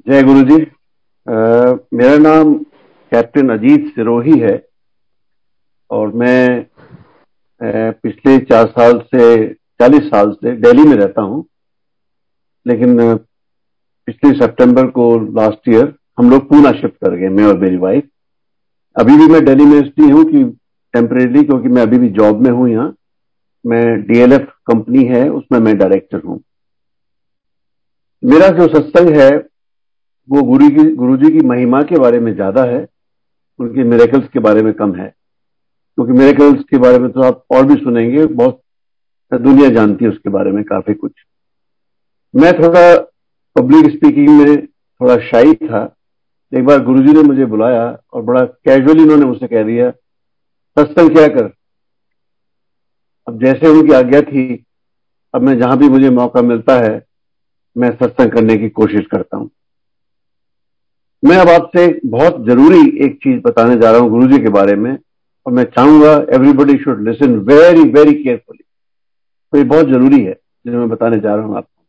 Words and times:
जय 0.00 0.22
गुरु 0.22 0.42
जी 0.42 0.56
आ, 1.26 1.36
मेरा 1.94 2.16
नाम 2.18 2.52
कैप्टन 3.12 3.48
अजीत 3.48 3.86
सिरोही 3.94 4.38
है 4.40 4.66
और 5.90 6.12
मैं 6.12 6.60
आ, 6.60 7.90
पिछले 7.90 8.38
चार 8.38 8.66
साल 8.66 8.98
से 9.14 9.54
चालीस 9.54 10.02
साल 10.02 10.32
से 10.32 10.56
दिल्ली 10.56 10.82
में 10.82 10.96
रहता 10.96 11.22
हूँ 11.22 11.44
लेकिन 12.66 13.16
पिछले 14.08 14.32
सितंबर 14.32 14.86
को 14.90 15.08
लास्ट 15.40 15.68
ईयर 15.68 15.94
हम 16.18 16.30
लोग 16.30 16.48
पूना 16.48 16.70
शिफ्ट 16.70 16.94
कर 16.94 17.16
गए 17.16 17.28
मैं 17.28 17.44
और 17.44 17.58
मेरी 17.58 17.76
वाइफ 17.76 18.08
अभी 18.96 19.16
भी 19.16 19.26
मैं 19.32 19.44
दिल्ली 19.44 19.64
में 19.64 19.78
इसलिए 19.80 20.10
हूँ 20.12 20.24
कि 20.24 20.44
टेम्परेली 20.94 21.42
क्योंकि 21.42 21.68
मैं 21.68 21.82
अभी 21.82 21.98
भी 21.98 22.08
जॉब 22.08 22.40
में 22.40 22.50
हूँ 22.50 22.68
यहाँ। 22.68 22.94
मैं 23.64 24.02
डीएलएफ 24.02 24.46
कंपनी 24.66 25.04
है 25.04 25.28
उसमें 25.30 25.58
मैं 25.60 25.76
डायरेक्टर 25.78 26.20
हूँ। 26.20 26.40
मेरा 28.24 28.48
जो 28.48 28.66
सत्संग 28.68 29.08
है 29.16 29.30
वो 30.28 30.42
गुरु 30.42 30.68
की 30.68 30.84
गुरु 30.94 31.16
जी 31.16 31.30
की 31.30 31.46
महिमा 31.46 31.82
के 31.82 31.98
बारे 31.98 32.18
में 32.20 32.34
ज़्यादा 32.34 32.64
है, 32.64 32.86
उनके 33.58 33.84
मेरेकल्स 33.84 34.28
के 34.28 34.38
बारे 34.38 34.62
में 34.62 34.72
कम 34.74 34.94
है। 34.94 35.08
क्योंकि 35.08 36.12
मेरेकल्स 36.12 36.62
के 36.70 36.78
बारे 36.78 36.98
में 36.98 37.10
तो 37.10 37.22
आप 37.22 37.44
और 37.50 37.66
भी 37.66 37.74
सुनेंगे, 37.74 38.24
बहुत 38.26 38.60
दुनिया 39.32 39.68
जानती 39.70 40.04
है 40.04 40.10
उसके 40.10 40.30
बारे 40.30 40.52
में 40.52 40.62
काफ़ी 40.64 40.94
कुछ। 40.94 41.12
मैं 42.34 42.52
थोड़ा 42.52 42.96
पब्लिक 43.56 43.90
स्पीकिंग 43.90 44.28
में 44.30 44.66
थोड़ा 44.66 45.16
शाही 45.20 45.54
था। 45.54 45.82
एक 46.52 46.64
बार 46.64 46.82
गुरुजी 46.84 47.12
ने 47.12 47.22
मुझे 47.22 47.44
बुलाया 47.44 47.84
और 48.12 48.22
बड़ा 48.22 48.44
कैजुअली 48.44 49.02
उन्होंने 49.02 49.26
मुझसे 49.26 49.46
कह 49.46 49.62
दिया 49.62 49.90
सत्संग 50.76 51.10
क्या 51.10 51.26
कर? 51.28 51.50
अब 53.26 53.42
जैसे 53.44 53.68
उनकी 53.68 53.92
आज्ञा 53.92 54.20
थी, 54.22 54.64
अब 55.34 55.42
मैं 55.42 55.58
जहाँ 55.58 55.78
भी 55.78 55.88
मुझे 55.88 56.10
मौका 56.10 56.42
मिलता 56.42 56.74
है, 56.80 57.04
मैं 57.76 57.90
सत्संग 57.92 58.30
करने 58.32 58.56
की 58.56 58.68
कोशिश 58.68 59.06
करता 59.06 59.36
हूँ। 59.36 59.50
मैं 61.22 61.36
अब 61.36 61.48
आपसे 61.50 61.86
बहुत 62.06 62.44
ज़रूरी 62.46 62.80
एक 63.04 63.14
चीज़ 63.16 63.40
बताने 63.42 63.76
जा 63.76 63.90
रहा 63.90 64.00
हूँ 64.00 64.10
गुरुजी 64.10 64.38
के 64.38 64.48
बारे 64.50 64.74
में, 64.76 64.92
और 65.46 65.52
मैं 65.52 65.64
चाहूँगा 65.66 66.12
everybody 66.34 66.76
should 66.78 67.00
listen 67.08 67.34
very 67.48 67.82
very 67.90 68.12
carefully 68.14 68.62
तो 69.52 69.58
ये 69.58 69.64
बहुत 69.64 69.86
ज़रूरी 69.86 70.22
है 70.24 70.32
जो 70.66 70.78
मैं 70.78 70.88
बताने 70.88 71.18
जा 71.20 71.34
रहा 71.34 71.44
हूँ 71.44 71.56
आपको। 71.56 71.82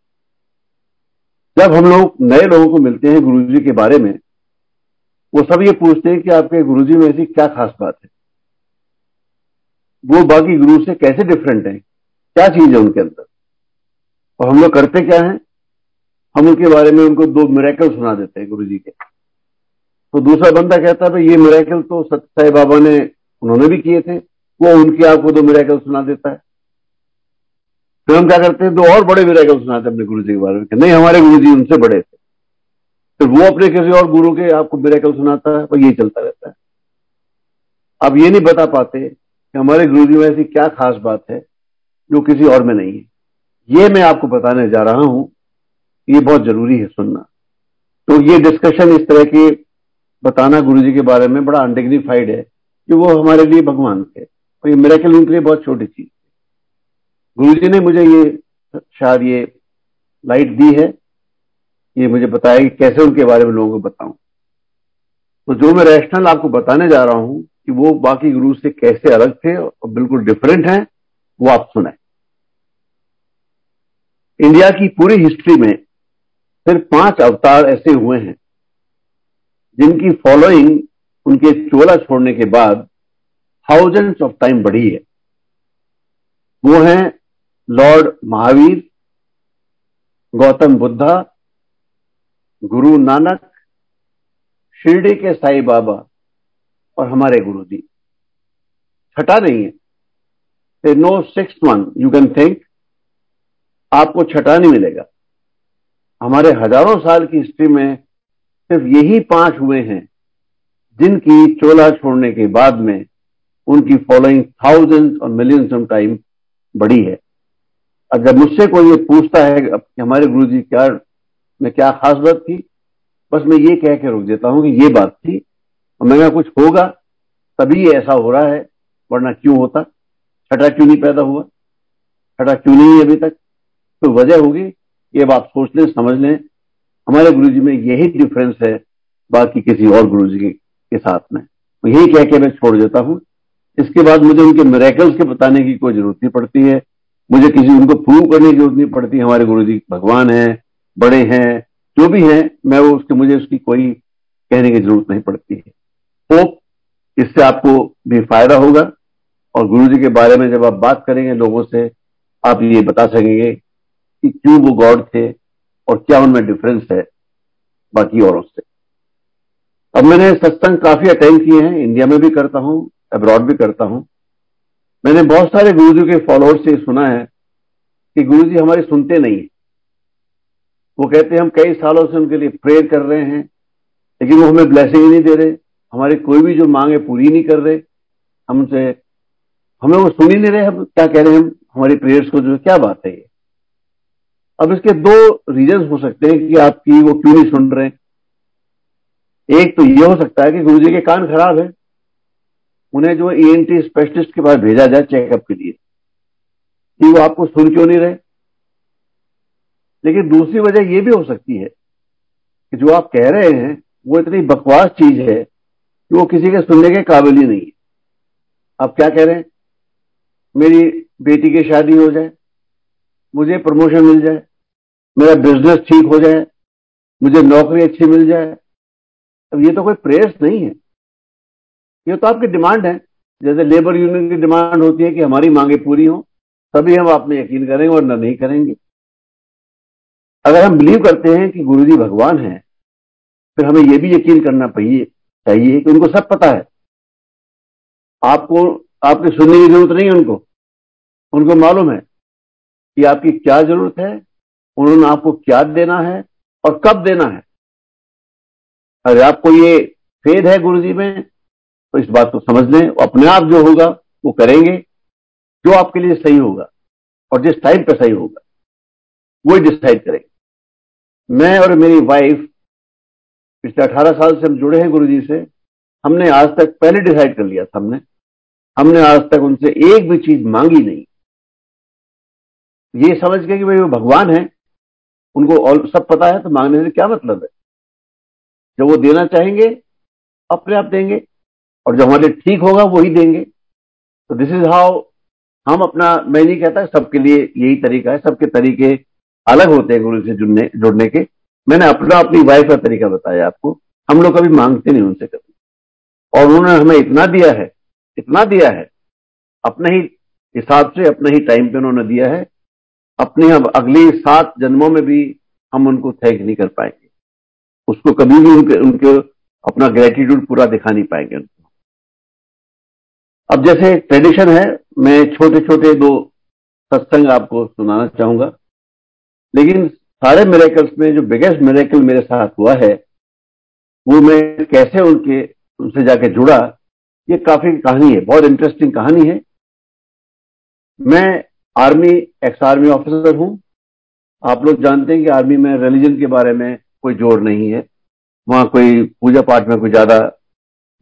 जब 1.57 1.73
हम 1.73 1.85
लोग 1.85 2.15
नए 2.21 2.45
लोगों 2.47 2.67
को 2.71 2.81
मिलते 2.81 3.07
हैं 3.07 3.21
गुरुजी 3.21 3.63
के 3.65 3.71
बारे 3.71 3.97
में, 3.97 4.11
वो 5.33 5.41
सब 5.43 5.63
ये 5.63 5.71
पूछते 5.75 6.09
हैं 6.09 6.21
कि 6.21 6.29
आपके 6.31 6.61
गुरुजी 6.63 6.97
में 6.97 7.07
ऐसी 7.07 7.25
क्या 7.25 7.47
खास 7.47 7.71
बात 7.79 7.97
है। 8.03 8.09
वो 10.03 10.23
बाकी 10.25 10.57
गुरु 10.57 10.83
से 10.85 10.93
कैसे 10.95 11.23
डिफरेंट 11.25 11.65
है? 11.67 11.73
क्या 11.73 12.47
चीज़ 12.47 12.69
है 12.69 12.77
उनके 12.77 13.01
अंदर? 13.01 13.25
और 14.39 14.49
हम 14.49 14.61
लोग 14.61 14.73
करते 14.73 15.05
क्या 15.07 15.21
है? 15.21 15.39
हम 16.35 16.47
उनके 16.47 16.73
बारे 16.73 16.91
में 16.91 17.03
उनको 17.03 17.25
दो 17.27 17.47
मेरेकल 17.51 17.89
सुना 17.89 18.13
देते 18.15 18.39
हैं 18.39 18.49
गुरु 18.49 18.65
जी 18.65 18.77
के। 18.77 18.91
तो 20.13 20.19
दूसरा 20.21 20.49
बंदा 20.51 20.77
कहता 20.77 21.15
है 21.15 21.25
ये 21.25 21.37
मेरेकल 21.37 21.81
तो 21.83 22.01
सत्य 22.05 22.49
बाबा 22.51 22.79
ने, 22.79 22.97
उन्होंने 23.41 23.67
भी 23.67 23.77
किए 23.77 24.01
थे। 24.01 24.17
वो 24.61 24.73
उनके 24.73 25.07
आपको 25.07 25.31
दो 25.31 25.41
मेरेकल 25.43 25.77
सुना 25.79 26.01
देता 26.01 26.29
है। 26.29 26.41
फिर 28.07 28.15
हम 28.15 28.27
क्या 28.27 28.37
करते 28.37 28.65
हैं, 28.65 28.73
दो 28.75 28.83
और 28.93 29.03
बड़े 29.05 29.25
मेरेकल 29.25 29.59
सुनाते 29.59 29.85
हैं 29.85 29.91
अपने 29.91 30.05
गुरु 30.05 30.21
जी 30.23 30.29
के 30.29 30.37
बारे 30.37 30.55
में 30.55 30.65
नहीं, 30.73 30.91
हमारे 30.91 31.21
गुरु 31.21 31.39
जी 31.39 31.51
उनसे 31.51 31.77
बड़े 31.77 31.99
थे। 31.99 32.17
फिर 33.19 33.27
वो 33.29 33.45
अपने 33.45 33.67
किसी 33.69 33.91
और 33.91 34.09
गुरु 34.11 34.31
के 34.31 34.49
आपको 34.55 34.77
मेरेकल 34.77 35.13
सुनाता 35.13 35.57
है 35.57 35.63
और 35.65 35.79
ये 35.79 35.91
चलता 35.91 36.21
रहता 36.21 36.49
है। 36.49 36.55
आप 38.01 38.17
ये 38.17 38.29
नहीं 38.29 38.41
बता 38.41 38.65
पाते 38.67 39.07
कि 39.09 39.59
हमारे 39.59 39.85
गुरु 39.85 40.05
जी 40.05 40.17
में 40.17 40.27
ऐसी 40.27 40.43
क्या 40.43 40.67
खास 40.71 40.95
बात 41.03 41.23
है, 41.31 41.39
जो 42.11 42.21
किसी 42.21 42.47
और 42.47 42.63
में 42.63 42.73
नहीं 42.73 42.93
है। 42.93 43.05
ये 43.69 43.89
मैं 43.89 44.01
आपको 44.03 44.27
बताने 44.27 44.69
जा 44.69 44.81
रहा 44.81 45.01
हूँ, 45.03 45.31
ये 46.07 46.19
बहुत 46.19 46.45
ज़रूरी 46.45 46.77
है 46.79 46.87
सुनना। 46.87 47.25
तो 48.07 48.21
ये 48.23 48.39
डिस्कशन 48.39 48.89
इस 48.91 49.07
तरह 49.07 49.23
के 49.25 49.49
बताना 50.23 50.59
गुरु 50.59 50.81
जी 50.81 50.93
के 50.93 51.01
बारे 51.01 51.27
में 51.27 51.45
बड़ा 51.45 51.59
अनडिग्निफाइड 51.59 52.29
है 52.29 52.41
कि 52.41 52.93
वो 52.93 53.21
हमारे 53.21 53.45
लिए 53.45 53.61
भगवान 53.61 54.03
थे। 54.03 54.23
और 54.23 54.69
ये 54.69 54.75
मेरेकल 54.75 55.15
उनके 55.15 55.31
लिए 55.31 55.39
बहुत 55.39 55.63
छोटी 55.63 55.85
चीज़ 55.85 56.07
गुरु 57.37 57.53
जी 57.53 57.69
ने 57.69 57.79
मुझे 57.79 58.03
ये, 58.03 58.39
शायद 58.75 59.21
ये 59.21 59.41
लाइट 60.25 60.57
दी 60.57 60.73
है, 60.73 60.93
ये 61.97 62.07
मुझे 62.07 62.25
बताया 62.25 62.59
कि 62.59 62.69
कैसे 62.69 63.03
उनके 63.03 63.25
बारे 63.25 63.45
में 63.45 63.51
लोगों 63.51 63.71
को 63.71 63.79
बताऊँ। 63.79 64.13
तो 65.47 65.53
जो 65.53 65.73
मैं 65.73 65.83
रैशनल 65.85 66.27
आपको 66.27 66.49
बताने 66.49 66.87
जा 66.87 67.03
रहा 67.03 67.15
हूँ 67.15 67.41
कि 67.43 67.71
वो 67.71 67.93
बाकी 67.99 68.31
गुरु 68.31 68.53
से 68.53 68.69
कैसे 68.69 69.13
अलग 69.13 69.35
थे 69.35 69.55
और 69.55 69.89
बिल्कुल 69.89 70.25
डिफरेंट 70.25 70.67
हैं, 70.67 70.87
वो 71.41 71.49
आप 71.49 71.69
सुने। 71.73 71.91
इंडिया 74.39 74.69
की 74.69 74.87
पूरी 74.87 75.15
हिस्ट्री 75.15 75.55
में 75.55 75.73
सिर्फ़ 76.67 76.81
पाँच 76.81 77.21
अवतार 77.21 77.65
ऐसे 77.65 77.91
हुए 77.91 78.19
हैं। 78.19 78.35
जिनकी 79.77 80.11
फॉलोइंग 80.17 80.79
उनके 81.25 81.51
चोला 81.69 81.95
छोड़ने 81.97 82.33
के 82.33 82.45
बाद 82.49 82.87
थाउजेंड्स 83.67 84.21
ऑफ़ 84.21 84.31
टाइम 84.41 84.61
बढ़ी 84.63 84.89
है। 84.89 84.99
वो 86.63 86.83
हैं 86.83 87.03
लॉर्ड 87.69 88.11
महावीर 88.25 88.83
गौतम 90.33 90.75
बुद्धा 90.77 91.13
गुरु 92.63 92.97
नानक 92.99 93.39
शिरडी 94.79 95.13
के 95.15 95.33
साई 95.33 95.61
बाबा 95.63 95.93
और 96.97 97.07
हमारे 97.07 97.39
गुरु 97.45 97.63
जी 97.65 97.77
छठा 99.17 99.37
नहीं 99.39 99.63
है। 99.63 100.93
No 100.95 101.21
six 101.23 101.55
one 101.63 101.85
you 101.97 102.09
can 102.09 102.27
think 102.33 102.59
आपको 103.91 104.23
छठा 104.25 104.57
नहीं 104.57 104.71
मिलेगा। 104.71 105.05
हमारे 106.21 106.51
हज़ारों 106.55 106.99
साल 106.99 107.25
की 107.27 107.37
हिस्ट्री 107.37 107.67
में 107.67 107.97
सिर्फ़ 108.69 108.85
यही 108.87 109.19
पाँच 109.19 109.59
हुए 109.59 109.81
हैं, 109.81 110.07
जिनकी 110.99 111.53
चोला 111.55 111.89
छोड़ने 111.89 112.31
के 112.31 112.47
बाद 112.47 112.79
में 112.79 113.05
उनकी 113.67 113.95
फॉलोइंग 113.97 114.43
थाउज़ेंड 114.43 115.21
और 115.21 115.29
मिलियंस 115.29 115.73
ऑफ़ 115.73 115.87
टाइम 115.89 116.17
बड़ी 116.75 117.03
है। 117.03 117.17
जब 118.11 118.37
मुझसे 118.37 118.67
कोई 118.67 118.89
ये 118.89 118.95
पूछता 118.95 119.43
है 119.45 119.61
कि 119.61 120.01
हमारे 120.01 120.27
गुरु 120.27 120.45
जी 120.45 120.61
क्या, 120.61 120.87
में 121.61 121.71
क्या 121.71 121.91
खास 121.91 122.17
बात 122.17 122.35
थी, 122.35 122.57
बस 123.31 123.43
मैं 123.45 123.57
ये 123.57 123.75
कह 123.75 123.95
के 123.95 124.11
रोक 124.11 124.23
देता 124.23 124.47
हूँ 124.47 124.61
कि 124.63 124.69
ये 124.83 124.89
बात 124.89 125.11
थी, 125.11 125.41
और 126.01 126.07
मैं 126.07 126.31
कुछ 126.31 126.47
होगा, 126.59 126.85
तभी 127.59 127.87
ऐसा 127.89 128.13
हो 128.13 128.31
रहा 128.31 128.47
है, 128.47 128.65
वरना 129.11 129.31
क्यों 129.31 129.57
होता? 129.57 129.83
छठा 130.51 130.69
क्यों 130.69 130.87
नहीं 130.87 131.01
पैदा 131.01 131.21
हुआ? 131.21 131.43
छठा 132.39 132.53
क्यों 132.53 132.75
नहीं 132.75 133.01
अभी 133.01 133.15
तक? 133.15 133.29
तो 134.01 134.11
वजह 134.11 134.39
होगी, 134.39 134.63
ये 135.15 135.25
बात 135.25 135.47
सोच 135.47 135.69
लें, 135.75 135.85
समझ 135.85 136.17
लें 136.19 136.39
हमारे 137.09 137.31
गुरु 137.31 137.49
जी 137.49 137.59
में 137.59 137.73
यही 137.73 138.07
डिफरेंस 138.07 138.55
है, 138.67 138.83
बाकी 139.31 139.61
किसी 139.61 139.87
और 139.87 140.07
गुरु 140.07 140.29
जी 140.29 140.49
के 140.49 140.97
साथ 140.97 141.19
में। 141.33 141.41
यही 141.87 142.07
कह 142.07 142.23
के 142.23 142.39
मैं 142.39 142.51
छोड़ 142.51 142.77
देता 142.77 142.99
हूँ। 142.99 143.21
इसके 143.79 144.03
बाद 144.03 144.23
मुझे 144.23 144.41
उनके 144.41 144.63
मेरेकल्स 144.63 145.17
के 145.17 145.23
बताने 145.23 145.59
की 145.59 145.73
कोई 145.73 145.93
ज़रूरत 145.93 146.15
नहीं 146.23 146.31
पड़ती 146.31 146.61
है। 146.61 146.81
मुझे 147.31 147.49
किसी, 147.49 147.67
उनको 147.67 147.95
प्रूव 147.95 148.31
करने 148.31 148.51
की 148.51 148.57
ज़रूरत 148.57 148.73
नहीं 148.73 148.85
पड़ती। 148.85 149.19
हमारे 149.19 149.45
गुरु 149.45 149.65
जी 149.65 149.81
भगवान 149.91 150.29
है, 150.29 150.63
बड़े 150.99 151.23
हैं, 151.23 151.59
जो 151.99 152.09
भी 152.09 152.21
हैं, 152.21 152.51
मैं 152.65 152.79
वो 152.79 152.95
उसके, 152.95 153.13
मुझे 153.13 153.35
उसकी 153.35 153.57
कोई 153.57 153.91
कहने 154.51 154.71
की 154.71 154.79
ज़रूरत 154.79 155.05
नहीं 155.09 155.21
पड़ती 155.21 155.55
है। 155.55 155.73
होप 156.31 156.59
इससे 157.17 157.41
आपको 157.41 157.95
भी 158.07 158.19
फ़ायदा 158.21 158.55
होगा। 158.55 158.91
और 159.55 159.67
गुरु 159.67 159.87
जी 159.87 160.01
के 160.01 160.07
बारे 160.07 160.37
में 160.37 160.53
जब 160.53 160.65
आप 160.65 160.73
बात 160.73 161.03
करेंगे 161.07 161.33
लोगों 161.33 161.63
से, 161.63 161.91
आप 162.47 162.59
ये 162.61 162.81
बता 162.81 163.07
सकेंगे 163.07 163.53
कि 164.23 164.29
क्यों 164.29 164.59
वो 164.59 164.71
गॉड 164.71 165.03
थे 165.03 165.46
और 165.87 165.97
क्या 165.97 166.19
उनमें 166.19 166.45
डिफरेंस 166.45 166.87
है, 166.91 167.01
बाकी 167.93 168.21
औरों 168.21 168.41
से 168.41 168.61
अब 169.95 170.03
मैंने 170.03 170.31
सत्संग 170.31 170.77
काफ़ी 170.77 171.09
अटेंड 171.09 171.45
किए 171.45 171.61
हैं 171.61 171.77
इंडिया 171.77 172.05
में 172.05 172.19
भी 172.19 172.29
करता 172.29 172.59
हूँ 172.59 172.89
अब्रॉड 173.13 173.41
भी 173.41 173.53
करता 173.53 173.85
हूँ। 173.85 174.07
मैंने 175.05 175.23
बहुत 175.23 175.47
सारे 175.47 175.71
गुरु 175.71 175.93
जी 175.93 176.11
के 176.11 176.17
फॉलोअर्स 176.17 176.65
से 176.65 176.75
सुना 176.75 177.07
है 177.07 177.27
कि 178.15 178.23
गुरु 178.23 178.43
जी 178.43 178.55
हमारी 178.55 178.81
सुनते 178.81 179.17
नहीं 179.17 179.37
है। 179.37 179.47
वो 180.99 181.09
कहते 181.09 181.35
हैं, 181.35 181.41
हम 181.41 181.49
कई 181.49 181.73
सालों 181.73 182.05
से 182.07 182.17
उनके 182.17 182.37
लिए 182.37 182.49
प्रेयर 182.49 182.87
कर 182.87 183.01
रहे 183.01 183.21
हैं, 183.21 183.49
लेकिन 184.21 184.37
वो 184.37 184.47
हमें 184.47 184.69
ब्लेसिंग 184.69 185.03
ही 185.03 185.09
नहीं 185.09 185.21
दे 185.21 185.35
रहे। 185.35 185.57
हमारी 185.93 186.15
कोई 186.15 186.41
भी 186.41 186.53
जो 186.53 186.67
मांग 186.67 186.91
है 186.91 186.97
पूरी 186.97 187.27
नहीं 187.27 187.43
कर 187.43 187.59
रहे। 187.59 187.81
हमसे, 188.49 189.01
हमें 189.83 189.97
वो 189.97 190.09
सुन 190.09 190.31
ही 190.31 190.37
नहीं 190.37 190.51
रहे, 190.51 190.65
हम 190.65 190.83
क्या 190.83 191.07
कह 191.07 191.21
रहे 191.21 191.33
हैं? 191.33 191.39
हम, 191.39 191.55
हमारी 191.75 191.95
प्रेयर्स 191.95 192.29
को 192.29 192.39
जो 192.39 192.57
क्या 192.57 192.77
बात 192.77 193.01
है 193.05 193.11
ये? 193.11 193.26
अब 194.59 194.71
इसके 194.73 194.93
दो 194.99 195.43
रीजन 195.49 195.87
हो 195.87 195.97
सकते 195.97 196.27
हैं 196.27 196.47
कि 196.47 196.55
आपकी 196.55 197.01
वो 197.01 197.13
क्यों 197.13 197.33
नहीं 197.33 197.51
सुन 197.51 197.71
रहे 197.71 197.89
एक 199.49 199.75
तो 199.77 199.83
ये 199.85 200.05
हो 200.05 200.21
सकता 200.21 200.43
है 200.43 200.51
कि 200.51 200.59
गुरु 200.59 200.79
जी 200.79 200.91
के 200.91 201.01
कान 201.01 201.25
खराब 201.27 201.59
है, 201.59 201.71
उन्हें 202.93 203.17
जो 203.17 203.31
ईएनटी 203.31 203.81
स्पेशलिस्ट 203.81 204.33
के 204.35 204.41
पास 204.41 204.55
भेजा 204.55 204.85
जाए 204.85 205.01
चेकअप 205.01 205.43
के 205.47 205.53
लिए, 205.53 205.71
कि 205.71 207.11
वो 207.11 207.21
आपको 207.21 207.45
सुन 207.45 207.73
क्यों 207.75 207.85
नहीं 207.85 207.97
रहे। 207.97 208.15
लेकिन 210.05 210.29
दूसरी 210.29 210.59
वजह 210.59 210.91
यह 210.91 211.01
भी 211.01 211.11
हो 211.11 211.23
सकती 211.23 211.57
है 211.57 211.65
कि 211.65 212.77
जो 212.77 212.93
आप 212.93 213.09
कह 213.15 213.29
रहे 213.29 213.51
हैं, 213.51 213.81
वो 214.07 214.19
इतनी 214.19 214.41
बकवास 214.41 214.85
चीज़ 214.85 215.21
है 215.21 215.43
कि 215.43 216.15
वो 216.15 216.25
किसी 216.25 216.51
के 216.51 216.61
सुनने 216.61 216.89
के 216.89 217.01
काबिल 217.03 217.37
ही 217.37 217.43
नहीं 217.43 217.61
है। 217.61 217.71
आप 218.79 218.95
क्या 218.95 219.09
कह 219.09 219.25
रहे 219.25 219.35
हैं? 219.35 219.45
मेरी 220.55 220.79
बेटी 221.21 221.53
की 221.53 221.71
शादी 221.71 221.97
हो 221.97 222.11
जाए, 222.11 222.31
मुझे 223.35 223.57
प्रमोशन 223.57 224.05
मिल 224.05 224.21
जाए 224.21 224.46
मेरा 225.17 225.35
बिज़नेस 225.35 225.77
ठीक 225.79 226.05
हो 226.05 226.19
जाए, 226.19 226.45
मुझे 227.21 227.41
नौकरी 227.41 227.81
अच्छी 227.81 228.05
मिल 228.05 228.27
जाए। 228.27 228.55
अब 229.51 229.63
ये 229.65 229.71
तो 229.71 229.83
कोई 229.83 229.93
प्रेस 229.93 230.33
नहीं 230.41 230.63
है। 230.63 230.71
ये 232.07 232.17
तो 232.17 232.27
आपकी 232.27 232.47
डिमांड 232.47 232.85
है। 232.85 232.97
जैसे 233.41 233.63
लेबर 233.63 233.95
यूनियन 233.95 234.29
की 234.29 234.35
डिमांड 234.35 234.83
होती 234.83 235.03
है 235.03 235.11
कि 235.11 235.21
हमारी 235.21 235.49
मांगे 235.49 235.75
पूरी 235.77 236.05
हो, 236.05 236.27
तभी 236.73 236.95
हम 236.95 237.09
आप 237.09 237.27
में 237.27 237.37
यकीन 237.39 237.67
करेंगे 237.67 237.95
और 237.95 238.03
न 238.03 238.19
नहीं 238.19 238.35
करेंगे। 238.37 238.75
अगर 240.45 240.63
हम 240.63 240.77
बिलीव 240.77 241.03
करते 241.03 241.29
हैं 241.29 241.49
कि 241.51 241.63
गुरु 241.63 241.85
जी 241.85 241.97
भगवान 241.97 242.37
है, 242.39 242.57
फिर 243.57 243.65
हमें 243.65 243.81
यह 243.81 243.99
भी 243.99 244.13
यकीन 244.15 244.43
करना 244.45 244.67
चाहिए 244.67 245.05
चाहिए 245.47 245.79
कि 245.79 245.91
उनको 245.91 246.07
सब 246.07 246.27
पता 246.27 246.47
है। 246.47 246.65
आपको 248.21 248.63
आपकी 249.05 249.35
सुनने 249.37 249.57
की 249.57 249.73
ज़रूरत 249.73 249.91
नहीं 249.91 250.05
है 250.05 250.11
उनको। 250.11 250.43
उनको 251.33 251.55
मालूम 251.55 251.91
है 251.91 251.97
कि 251.97 253.03
आपकी 253.03 253.31
क्या 253.31 253.61
ज़रूरत 253.61 253.99
है 253.99 254.26
उन्होंने 254.77 255.07
आपको 255.07 255.31
क्या 255.33 255.61
देना 255.65 255.99
है 256.01 256.23
और 256.63 256.79
कब 256.79 257.03
देना 257.03 257.25
है? 257.25 257.41
अगर 259.05 259.21
आपको 259.23 259.51
ये 259.53 259.77
फेद 260.25 260.47
है 260.47 260.57
गुरु 260.59 260.81
जी 260.81 260.93
में 260.93 261.21
तो 261.23 261.99
इस 261.99 262.09
बात 262.09 262.31
को 262.31 262.39
समझ 262.41 262.63
लें 262.71 262.87
अपने 263.01 263.27
आप 263.27 263.43
जो 263.43 263.63
होगा, 263.63 263.85
वो 264.25 264.31
करेंगे, 264.31 264.77
जो 264.77 265.73
आपके 265.73 265.99
लिए 265.99 266.15
सही 266.15 266.37
होगा, 266.37 266.69
और 267.31 267.41
जिस 267.41 267.61
टाइम 267.63 267.83
पे 267.83 267.93
सही 267.95 268.11
होगा 268.11 268.41
वो 269.45 269.57
डिसाइड 269.59 270.03
करेंगे 270.05 270.25
मैं 271.29 271.57
और 271.59 271.73
मेरी 271.75 271.99
वाइफ 272.05 272.47
पिछले 273.63 273.83
अठारह 273.83 274.11
साल 274.11 274.35
से 274.35 274.47
हम 274.47 274.57
जुड़े 274.59 274.79
हैं 274.79 274.89
गुरु 274.91 275.07
जी 275.07 275.19
से, 275.21 275.39
हमने 276.03 276.29
आज 276.29 276.47
तक 276.57 276.77
पहले 276.81 276.99
डिसाइड 277.01 277.35
कर 277.37 277.43
लिया 277.43 277.63
था 277.65 277.77
हमने। 277.77 277.99
हमने 278.77 279.01
आज 279.01 279.19
तक 279.31 279.43
उनसे 279.43 279.69
एक 279.87 280.09
भी 280.09 280.17
चीज़ 280.17 280.45
मांगी 280.47 280.83
नहीं। 280.85 281.03
ये 282.95 283.15
समझ 283.15 283.39
के 283.39 283.57
कि 283.57 283.63
भाई 283.63 283.75
वो 283.75 283.87
भगवान 283.89 284.29
है 284.29 284.43
उनको 285.35 285.57
और 285.67 285.87
सब 285.87 286.07
पता 286.07 286.25
है 286.25 286.39
तो 286.43 286.49
मांगने 286.49 286.83
से 286.83 286.89
क्या 286.89 287.07
मतलब 287.07 287.43
है? 287.43 287.49
जब 288.79 288.89
वो 288.89 288.97
देना 288.97 289.25
चाहेंगे, 289.25 289.67
अपने 290.51 290.75
आप 290.75 290.85
देंगे, 290.85 291.27
और 291.87 291.97
जो 291.97 292.05
हमारे 292.05 292.29
ठीक 292.29 292.59
होगा, 292.59 292.83
वही 292.83 293.09
देंगे। 293.09 293.43
तो 294.29 294.35
दिस 294.35 294.49
इज़ 294.49 294.67
हाउ 294.67 295.01
हम 295.67 295.81
अपना, 295.81 296.15
मैं 296.27 296.43
नहीं 296.43 296.61
कहता 296.61 296.85
सबके 296.85 297.19
लिए 297.19 297.53
यही 297.57 297.75
तरीका 297.75 298.11
है, 298.11 298.17
सबके 298.17 298.45
तरीके 298.45 298.93
अलग 299.47 299.69
होते 299.69 299.93
हैं 299.93 300.03
गुरु 300.03 300.21
से 300.21 300.35
जुड़ने 300.35 300.69
जुड़ने 300.75 301.07
के। 301.07 301.19
मैंने 301.69 301.85
अपना, 301.85 302.19
अपनी 302.19 302.41
वाइफ 302.41 302.67
का 302.69 302.75
तरीका 302.75 303.07
बताया 303.07 303.47
आपको। 303.47 303.79
हम 304.11 304.21
लोग 304.21 304.37
कभी 304.37 304.49
मांगते 304.49 304.91
नहीं 304.91 305.01
उनसे 305.01 305.27
कभी। 305.27 305.53
और 306.33 306.45
उन्होंने 306.45 306.71
हमें 306.71 306.95
इतना 306.95 307.25
दिया 307.25 307.51
है, 307.51 307.71
इतना 308.17 308.45
दिया 308.45 308.69
है, 308.69 308.89
अपने 309.65 309.95
ही 309.95 310.01
हिसाब 310.55 310.91
से, 310.91 311.07
अपने 311.07 311.29
ही 311.29 311.39
टाइम 311.39 311.67
पे 311.67 311.77
उन्होंने 311.77 312.03
दिया 312.03 312.29
है 312.29 312.45
अपने 313.19 313.51
अब 313.51 313.71
अगली 313.75 314.09
सात 314.11 314.53
जन्मों 314.59 314.89
में 314.89 315.05
भी 315.05 315.39
हम 315.73 315.87
उनको 315.87 316.13
थैंक 316.13 316.41
नहीं 316.41 316.55
कर 316.55 316.67
पाएँगे। 316.67 317.09
उसको 317.87 318.13
कभी 318.13 318.39
भी 318.39 318.49
उनके 318.49 318.79
उनके 318.79 319.17
अपना 319.67 319.87
ग्रेटिट्यूड 319.87 320.45
पूरा 320.47 320.65
दिखा 320.65 320.93
नहीं 320.93 321.03
पाएँगे 321.03 321.35
उनको। 321.35 321.69
अब 323.53 323.65
जैसे 323.65 323.99
ट्रेडिशन 323.99 324.49
है, 324.49 324.79
मैं 324.99 325.35
छोटे 325.35 325.59
छोटे 325.59 325.93
दो 325.93 326.31
सत्संग 326.93 327.27
आपको 327.27 327.65
सुनाना 327.67 328.07
चाहूँगा। 328.07 328.45
लेकिन 329.55 329.87
सारे 329.89 330.45
मेरेकल्स 330.45 330.91
में 330.99 331.15
जो 331.15 331.21
बिगेस्ट 331.21 331.61
मेरेकल 331.61 332.01
मेरे 332.01 332.21
साथ 332.21 332.47
हुआ 332.59 332.73
है, 332.73 332.93
वो 334.07 334.21
मैं 334.21 334.65
कैसे 334.65 335.01
उनके, 335.01 335.41
उनसे 335.79 336.03
जाके 336.03 336.29
जुड़ा, 336.33 336.77
ये 337.29 337.37
काफ़ी 337.37 337.77
कहानी 337.77 338.13
है, 338.13 338.21
बहुत 338.21 338.43
इंटरेस्टिंग 338.43 338.93
कहानी 338.93 339.27
है। 339.27 339.41
मैं 341.01 341.43
आर्मी 341.77 342.09
एक्स 342.45 342.63
आर्मी 342.63 342.89
ऑफिसर 342.89 343.35
हूँ। 343.35 343.59
आप 344.43 344.65
लोग 344.65 344.81
जानते 344.83 345.13
हैं 345.13 345.23
कि 345.23 345.29
आर्मी 345.31 345.57
में 345.57 345.77
रिलीजन 345.79 346.17
के 346.19 346.27
बारे 346.27 346.53
में 346.53 346.77
कोई 347.03 347.13
ज़ोर 347.15 347.41
नहीं 347.41 347.69
है। 347.71 347.85
वहाँ 348.47 348.65
कोई 348.67 349.01
पूजा 349.21 349.41
पाठ 349.41 349.67
में 349.67 349.77
कोई 349.79 349.89
ज़्यादा 349.89 350.19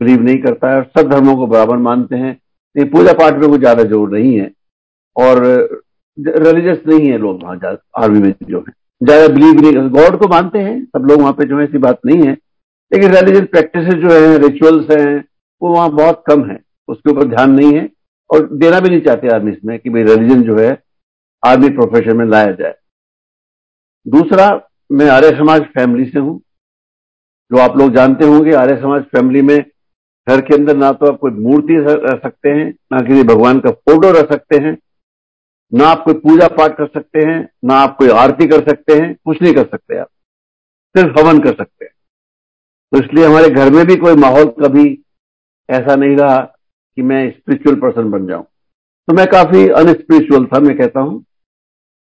बिलीव 0.01 0.22
नहीं 0.22 0.38
करता 0.38 0.69
है 0.69 0.77
और 0.77 0.83
सब 0.98 1.10
धर्मों 1.12 1.36
को 1.38 1.48
बराबर 1.48 1.77
मानते 1.80 2.16
हैं। 2.16 2.31
ये 2.75 2.86
पूजा 2.86 3.13
पाठ 3.13 3.38
में 3.38 3.48
कोई 3.50 3.60
ज़्यादा 3.60 3.83
ज़ोर 3.83 4.12
नहीं 4.12 4.33
है 4.39 4.51
और 5.16 5.44
रिलीजियस 6.18 6.80
नहीं 6.88 7.07
है 7.10 7.18
लोग 7.18 7.44
वहाँ 7.44 7.78
आर्मी 7.98 8.19
में 8.19 8.33
जो 8.44 8.60
है। 8.60 8.74
ज़्यादा 9.01 9.28
बिलीव 9.33 9.62
नहीं 9.62 9.74
करते। 9.74 9.89
गॉड 10.01 10.19
को 10.19 10.28
मानते 10.28 10.60
हैं। 10.60 10.83
सब 10.86 11.07
लोग 11.10 11.21
वहाँ 11.21 11.33
पे 11.33 11.45
जो 11.45 11.57
है 11.60 11.63
ऐसी 11.63 11.78
बात 11.78 12.00
नहीं 12.06 12.28
है। 12.28 12.33
लेकिन 12.92 13.12
रिलीजियस 13.12 13.48
प्रैक्टिस 13.51 13.88
जो 13.95 14.12
है 14.12 14.38
रिचुअल्स 14.39 14.89
हैं, 14.92 15.24
वो 15.62 15.74
वहाँ 15.74 15.89
बहुत 15.92 16.24
कम 16.28 16.44
है। 16.50 16.60
उसके 16.88 17.12
ऊपर 17.12 17.28
ध्यान 17.28 17.51
नहीं 17.51 17.74
है। 17.74 17.89
और 18.30 18.48
देना 18.54 18.80
भी 18.80 18.89
नहीं 18.89 19.01
चाहते 19.01 19.27
आर्मी 19.27 19.51
इसमें 19.51 19.80
कि 19.80 19.89
भाई 19.89 20.04
रिलीजन 20.04 20.44
जो 20.44 20.57
है 20.57 20.83
आर्मी 21.45 21.69
प्रोफेशन 21.69 22.18
में 22.18 22.25
लाया 22.25 22.51
जाए। 22.51 22.75
दूसरा, 24.07 24.62
मैं 24.92 25.10
आर्य 25.10 25.30
समाज 25.30 25.62
फैमिली 25.62 26.06
से 26.06 26.19
हूँ। 26.19 26.42
जो 27.51 27.57
आप 27.57 27.77
लोग 27.77 27.94
जानते 27.94 28.25
होंगे, 28.25 28.54
आर्य 28.54 28.75
समाज 28.75 29.04
फैमिली 29.04 29.42
में 29.42 29.66
घर 30.30 30.42
के 30.42 30.56
अंदर 30.56 30.77
ना 30.77 30.92
तो 30.92 31.06
आप 31.06 31.19
कोई 31.19 31.31
मूर्ति 31.31 31.74
रख 31.77 32.24
सकते 32.24 32.50
हैं, 32.50 32.75
ना 32.94 33.00
किसी 33.00 33.24
भगवान 33.24 33.60
का 33.60 33.72
फ़ोटो 33.72 34.12
रख 34.12 34.30
सकते 34.30 34.57
हैं, 34.57 34.78
ना 35.74 35.88
आप 35.88 36.04
कोई 36.04 36.13
पूजा 36.13 36.48
पाठ 36.48 36.78
कर 36.78 36.88
सकते 36.88 37.19
हैं, 37.19 37.50
ना 37.66 37.74
आप 37.74 37.98
कोई 37.98 38.10
आरती 38.10 38.48
कर 38.48 38.69
सकते 38.69 38.94
हैं, 38.94 39.16
कुछ 39.25 39.42
नहीं 39.42 39.54
कर 39.54 39.66
सकते 39.66 39.98
आप। 39.98 40.07
सिर्फ़ 40.95 41.19
हवन 41.19 41.39
कर 41.39 41.54
सकते 41.54 41.86
हैं। 41.86 41.92
तो 42.92 43.04
इसलिए 43.04 43.25
हमारे 43.25 43.50
घर 43.50 43.71
में 43.71 43.86
भी 43.86 43.95
कोई 43.95 44.16
माहौल 44.16 44.45
कभी 44.45 45.04
ऐसा 45.69 45.95
नहीं 45.95 46.16
रहा 46.18 46.55
कि 46.97 47.01
मैं 47.01 47.30
स्पिरिचुअल 47.31 47.75
पर्सन 47.80 48.09
बन 48.12 48.27
जाऊँ। 48.27 48.44
तो 49.07 49.13
मैं 49.13 49.25
काफ़ी 49.27 49.68
अनस्पिरिचुअल 49.69 50.45
था, 50.45 50.59
मैं 50.59 50.77
कहता 50.77 51.00
हूँ। 51.00 51.24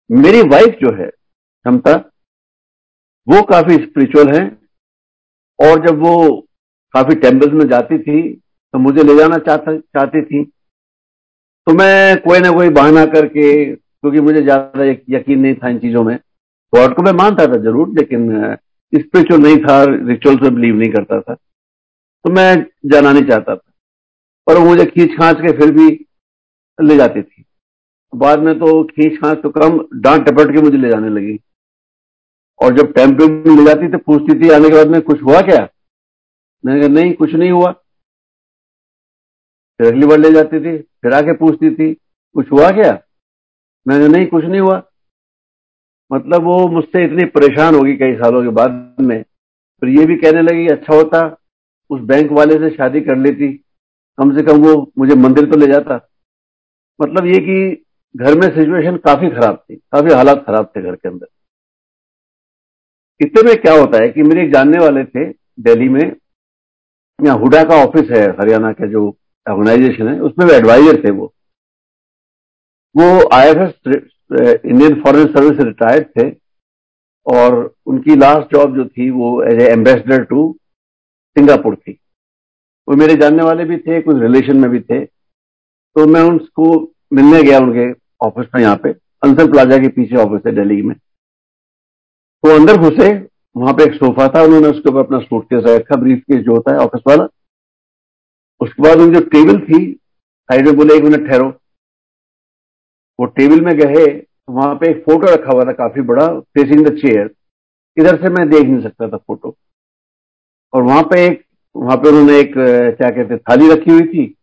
मेरी 0.10 0.42
वाइफ 0.50 0.78
जो 0.82 0.94
है, 0.96 1.08
क्षमता, 1.08 1.94
वो 3.28 3.42
काफ़ी 3.44 3.76
स्पिरिचुअल 3.76 4.30
है। 4.30 4.46
और 5.60 5.86
जब 5.88 6.00
वो 6.00 6.16
काफ़ी 6.94 7.16
टेम्पल्स 7.18 7.54
में 7.54 7.68
जाती 7.68 7.98
थी 8.00 8.22
तो 8.74 8.80
मुझे 8.80 9.04
ले 9.04 9.16
जाना 9.16 9.38
चाहता, 9.38 9.78
चाहती 9.78 10.22
थी। 10.22 10.44
तो 11.68 11.74
मैं 11.74 12.22
कोई 12.22 12.40
ना 12.40 12.52
कोई 12.52 12.70
बहाना 12.72 13.06
करके, 13.06 13.66
क्योंकि 13.66 14.20
मुझे 14.22 14.42
ज़्यादा 14.42 14.84
यकीन 14.84 15.40
नहीं 15.40 15.56
था 15.56 15.70
इन 15.70 15.80
चीज़ों 15.80 16.04
में, 16.04 16.16
गॉड 16.74 16.96
को 16.96 17.02
मैं 17.02 17.12
मानता 17.14 17.46
था 17.48 17.60
ज़रूर, 17.62 17.90
लेकिन 17.90 18.56
स्पिरिचुअल 18.94 19.42
नहीं 19.42 19.58
था 19.58 19.84
रिचुअल 20.08 20.38
से 20.38 20.50
बिलीव 20.50 20.76
नहीं 20.76 20.92
करता 20.92 21.20
था। 21.22 21.34
तो 21.34 22.30
मैं 22.30 22.66
जाना 22.86 23.12
नहीं 23.12 23.24
चाहता 23.24 23.56
था। 23.56 23.72
पर 24.48 24.58
वो 24.58 24.66
मुझे 24.66 24.86
खींच 24.86 25.18
खांच 25.18 25.38
के 25.38 25.52
फिर 25.58 25.72
भी 25.72 26.06
ले 26.82 26.96
जाती 26.96 27.22
थी। 27.22 27.46
बाद 28.16 28.40
में 28.40 28.60
तो 28.60 28.84
खींच 28.84 29.22
खांच 29.22 29.38
तो 29.44 29.50
कम, 29.50 29.88
डांट 29.94 30.26
टपट 30.26 30.56
के 30.56 30.62
मुझे 30.62 30.78
ले 30.78 30.90
जाने 30.90 31.10
लगी। 31.10 31.40
और 32.62 32.74
जब 32.74 32.94
टेंपल 32.94 33.32
में 33.32 33.56
ले 33.56 33.66
जाती 33.66 33.88
तो 33.88 33.98
पूछती 33.98 34.40
थी, 34.40 34.50
आने 34.50 34.70
के 34.70 34.76
बाद 34.76 34.88
में 34.88 35.02
कुछ 35.02 35.22
हुआ 35.22 35.42
क्या? 35.42 35.70
मैंने 36.66 36.80
कहा, 36.80 36.90
नहीं, 36.90 37.14
कुछ 37.14 37.34
नहीं 37.34 37.52
हुआ। 37.52 37.72
फिर 39.80 39.88
अगली 39.88 40.08
बार 40.08 40.18
ले 40.18 40.32
जाती 40.32 40.60
थी, 40.60 40.78
फिर 40.78 41.14
आके 41.14 41.34
पूछती 41.34 41.76
थी, 41.76 41.94
कुछ 42.34 42.52
हुआ 42.52 42.70
क्या? 42.70 43.00
मैंने 43.88 44.08
नहीं, 44.08 44.28
कुछ 44.28 44.46
नहीं 44.46 44.62
हुआ। 44.62 44.84
मतलब 46.12 46.44
वो 46.44 46.68
मुझसे 46.68 47.06
इतनी 47.06 47.26
परेशान 47.26 47.76
होगी 47.76 47.96
कई 47.96 48.16
सालों 48.16 48.44
के 48.44 48.50
बाद 48.50 48.96
में। 49.00 49.24
फिर 49.82 49.90
ये 49.90 50.06
भी 50.06 50.16
कहने 50.16 50.42
लगी 50.42 50.68
अच्छा 50.68 50.96
होता, 50.96 51.38
उस 51.90 52.02
बैंक 52.02 52.32
वाले 52.32 52.56
से 52.56 52.76
शादी 52.76 53.02
कर 53.02 53.18
लेती 53.18 53.63
कम 54.18 54.36
से 54.36 54.44
कम 54.46 54.64
वो 54.64 54.74
मुझे 54.98 55.16
मंदिर 55.18 55.46
तो 55.52 55.58
ले 55.58 55.68
जाता। 55.68 55.96
मतलब 57.00 57.26
ये 57.26 57.40
कि 57.42 57.86
घर 58.16 58.36
में 58.36 58.48
सिचुएशन 58.50 58.98
काफ़ी 59.06 59.30
खराब 59.30 59.56
थी, 59.58 59.76
काफ़ी 59.76 60.14
हालात 60.14 60.44
खराब 60.48 60.72
थे 60.76 60.82
घर 60.82 60.96
के 60.96 61.10
अंदर। 61.10 61.28
इतने 63.20 63.42
में 63.44 63.56
क्या 63.62 63.74
होता 63.74 64.02
है 64.04 64.10
कि 64.10 64.24
मेरे 64.24 64.44
एक 64.44 64.52
जानने 64.54 64.80
वाले 64.80 65.04
थे 65.06 65.26
दिल्ली 65.62 65.88
में, 65.90 66.16
यहाँ 67.20 67.38
हुडा 67.40 67.64
का 67.64 67.76
ऑफ़िस 67.84 68.10
है, 68.12 68.24
हरियाणा 68.32 68.72
का 68.74 68.88
जो 68.88 69.08
ऑर्गेनाइजेशन 69.46 70.08
है, 70.08 70.20
उसमें 70.22 70.46
वो 70.46 70.54
एडवाइजर 70.54 71.04
थे 71.04 71.12
वो। 71.12 71.34
वो 72.96 73.30
आईएफएस 73.34 73.74
इंडियन 74.66 75.02
फॉरेन 75.04 75.26
सर्विस 75.28 75.58
से 75.58 75.64
रिटायर्ड 75.64 76.08
थे 76.10 76.30
और 77.28 77.56
उनकी 77.88 78.16
लास्ट 78.16 78.56
जॉब 78.56 78.76
जो 78.76 78.86
थी 78.88 79.10
वो 79.12 79.42
as 79.44 79.62
a 79.62 79.72
ambassador 79.72 80.24
to 80.26 80.52
Singapore 81.36 81.76
थी। 81.76 82.00
वो 82.88 82.96
मेरे 82.96 83.16
जानने 83.16 83.44
वाले 83.44 83.64
भी 83.66 83.78
थे, 83.78 84.02
कुछ 84.02 84.22
रिलेशन 84.22 84.58
में 84.58 84.70
भी 84.70 84.80
थे। 84.80 85.04
तो 85.06 86.06
मैं 86.08 86.22
उनको 86.22 86.70
मिलने 87.14 87.42
गया 87.44 87.60
उनके 87.60 87.92
ऑफ़िस 88.28 88.48
में 88.56 88.62
यहाँ 88.62 88.76
पे 88.84 88.90
अंसर 89.24 89.50
प्लाजा 89.52 89.78
के 89.78 89.88
पीछे 89.90 90.16
ऑफ़िस 90.16 90.42
है 90.48 90.54
दिल्ली 90.56 90.82
में। 90.82 90.96
तो 90.96 92.56
अंदर 92.56 92.78
घुसे, 92.80 93.14
वहाँ 93.56 93.74
पे 93.74 93.84
एक 93.84 93.94
सोफा 93.94 94.28
था, 94.28 94.42
उन्होंने 94.44 94.68
उसके 94.68 94.90
ऊपर 94.90 95.00
अपना 95.00 95.20
सूट 95.20 95.46
केस 95.46 95.64
रखा 95.66 95.96
ब्रीफ 95.96 96.20
केस 96.22 96.44
जो 96.46 96.56
होता 96.56 96.72
है 96.72 96.80
ऑफ़िस 96.80 97.02
वाला। 97.08 97.28
उसके 98.62 98.84
बाद 98.84 99.00
उनकी 99.00 99.20
जो 99.20 99.26
टेबल 99.28 99.60
थी 99.62 99.80
साइड 100.50 100.66
में 100.68 100.76
बोले, 100.76 100.96
एक 100.96 101.04
मिनट 101.04 101.28
ठहरो। 101.30 101.48
वो 103.20 103.26
टेबल 103.28 103.62
में 103.62 103.76
गए 103.78 104.06
तो 104.08 104.54
वहाँ 104.54 104.76
पे 104.76 104.90
एक 104.90 105.04
फ़ोटो 105.04 105.34
रखा 105.34 105.52
हुआ 105.52 105.64
था, 105.64 105.72
काफ़ी 105.74 106.02
बड़ा 106.04 106.28
फेसिंग 106.28 106.86
द 106.88 106.96
चेयर 106.98 107.30
इधर 107.98 108.16
से 108.22 108.30
मैं 108.30 108.50
देख 108.50 108.64
नहीं 108.64 108.82
सकता 108.84 109.08
था 109.08 109.18
फ़ोटो 109.18 109.56
और 110.74 110.84
वहाँ 110.84 111.04
पे 111.04 111.26
एक 111.26 111.44
वहाँ 111.76 111.98
पे 111.98 112.10
उन्होंने 112.10 112.40
एक 112.40 112.54
क्या 112.98 113.10
कहते 113.10 113.38
थाली 113.38 113.70
रखी 113.72 113.92
हुई 113.92 114.08
थी। 114.08 114.34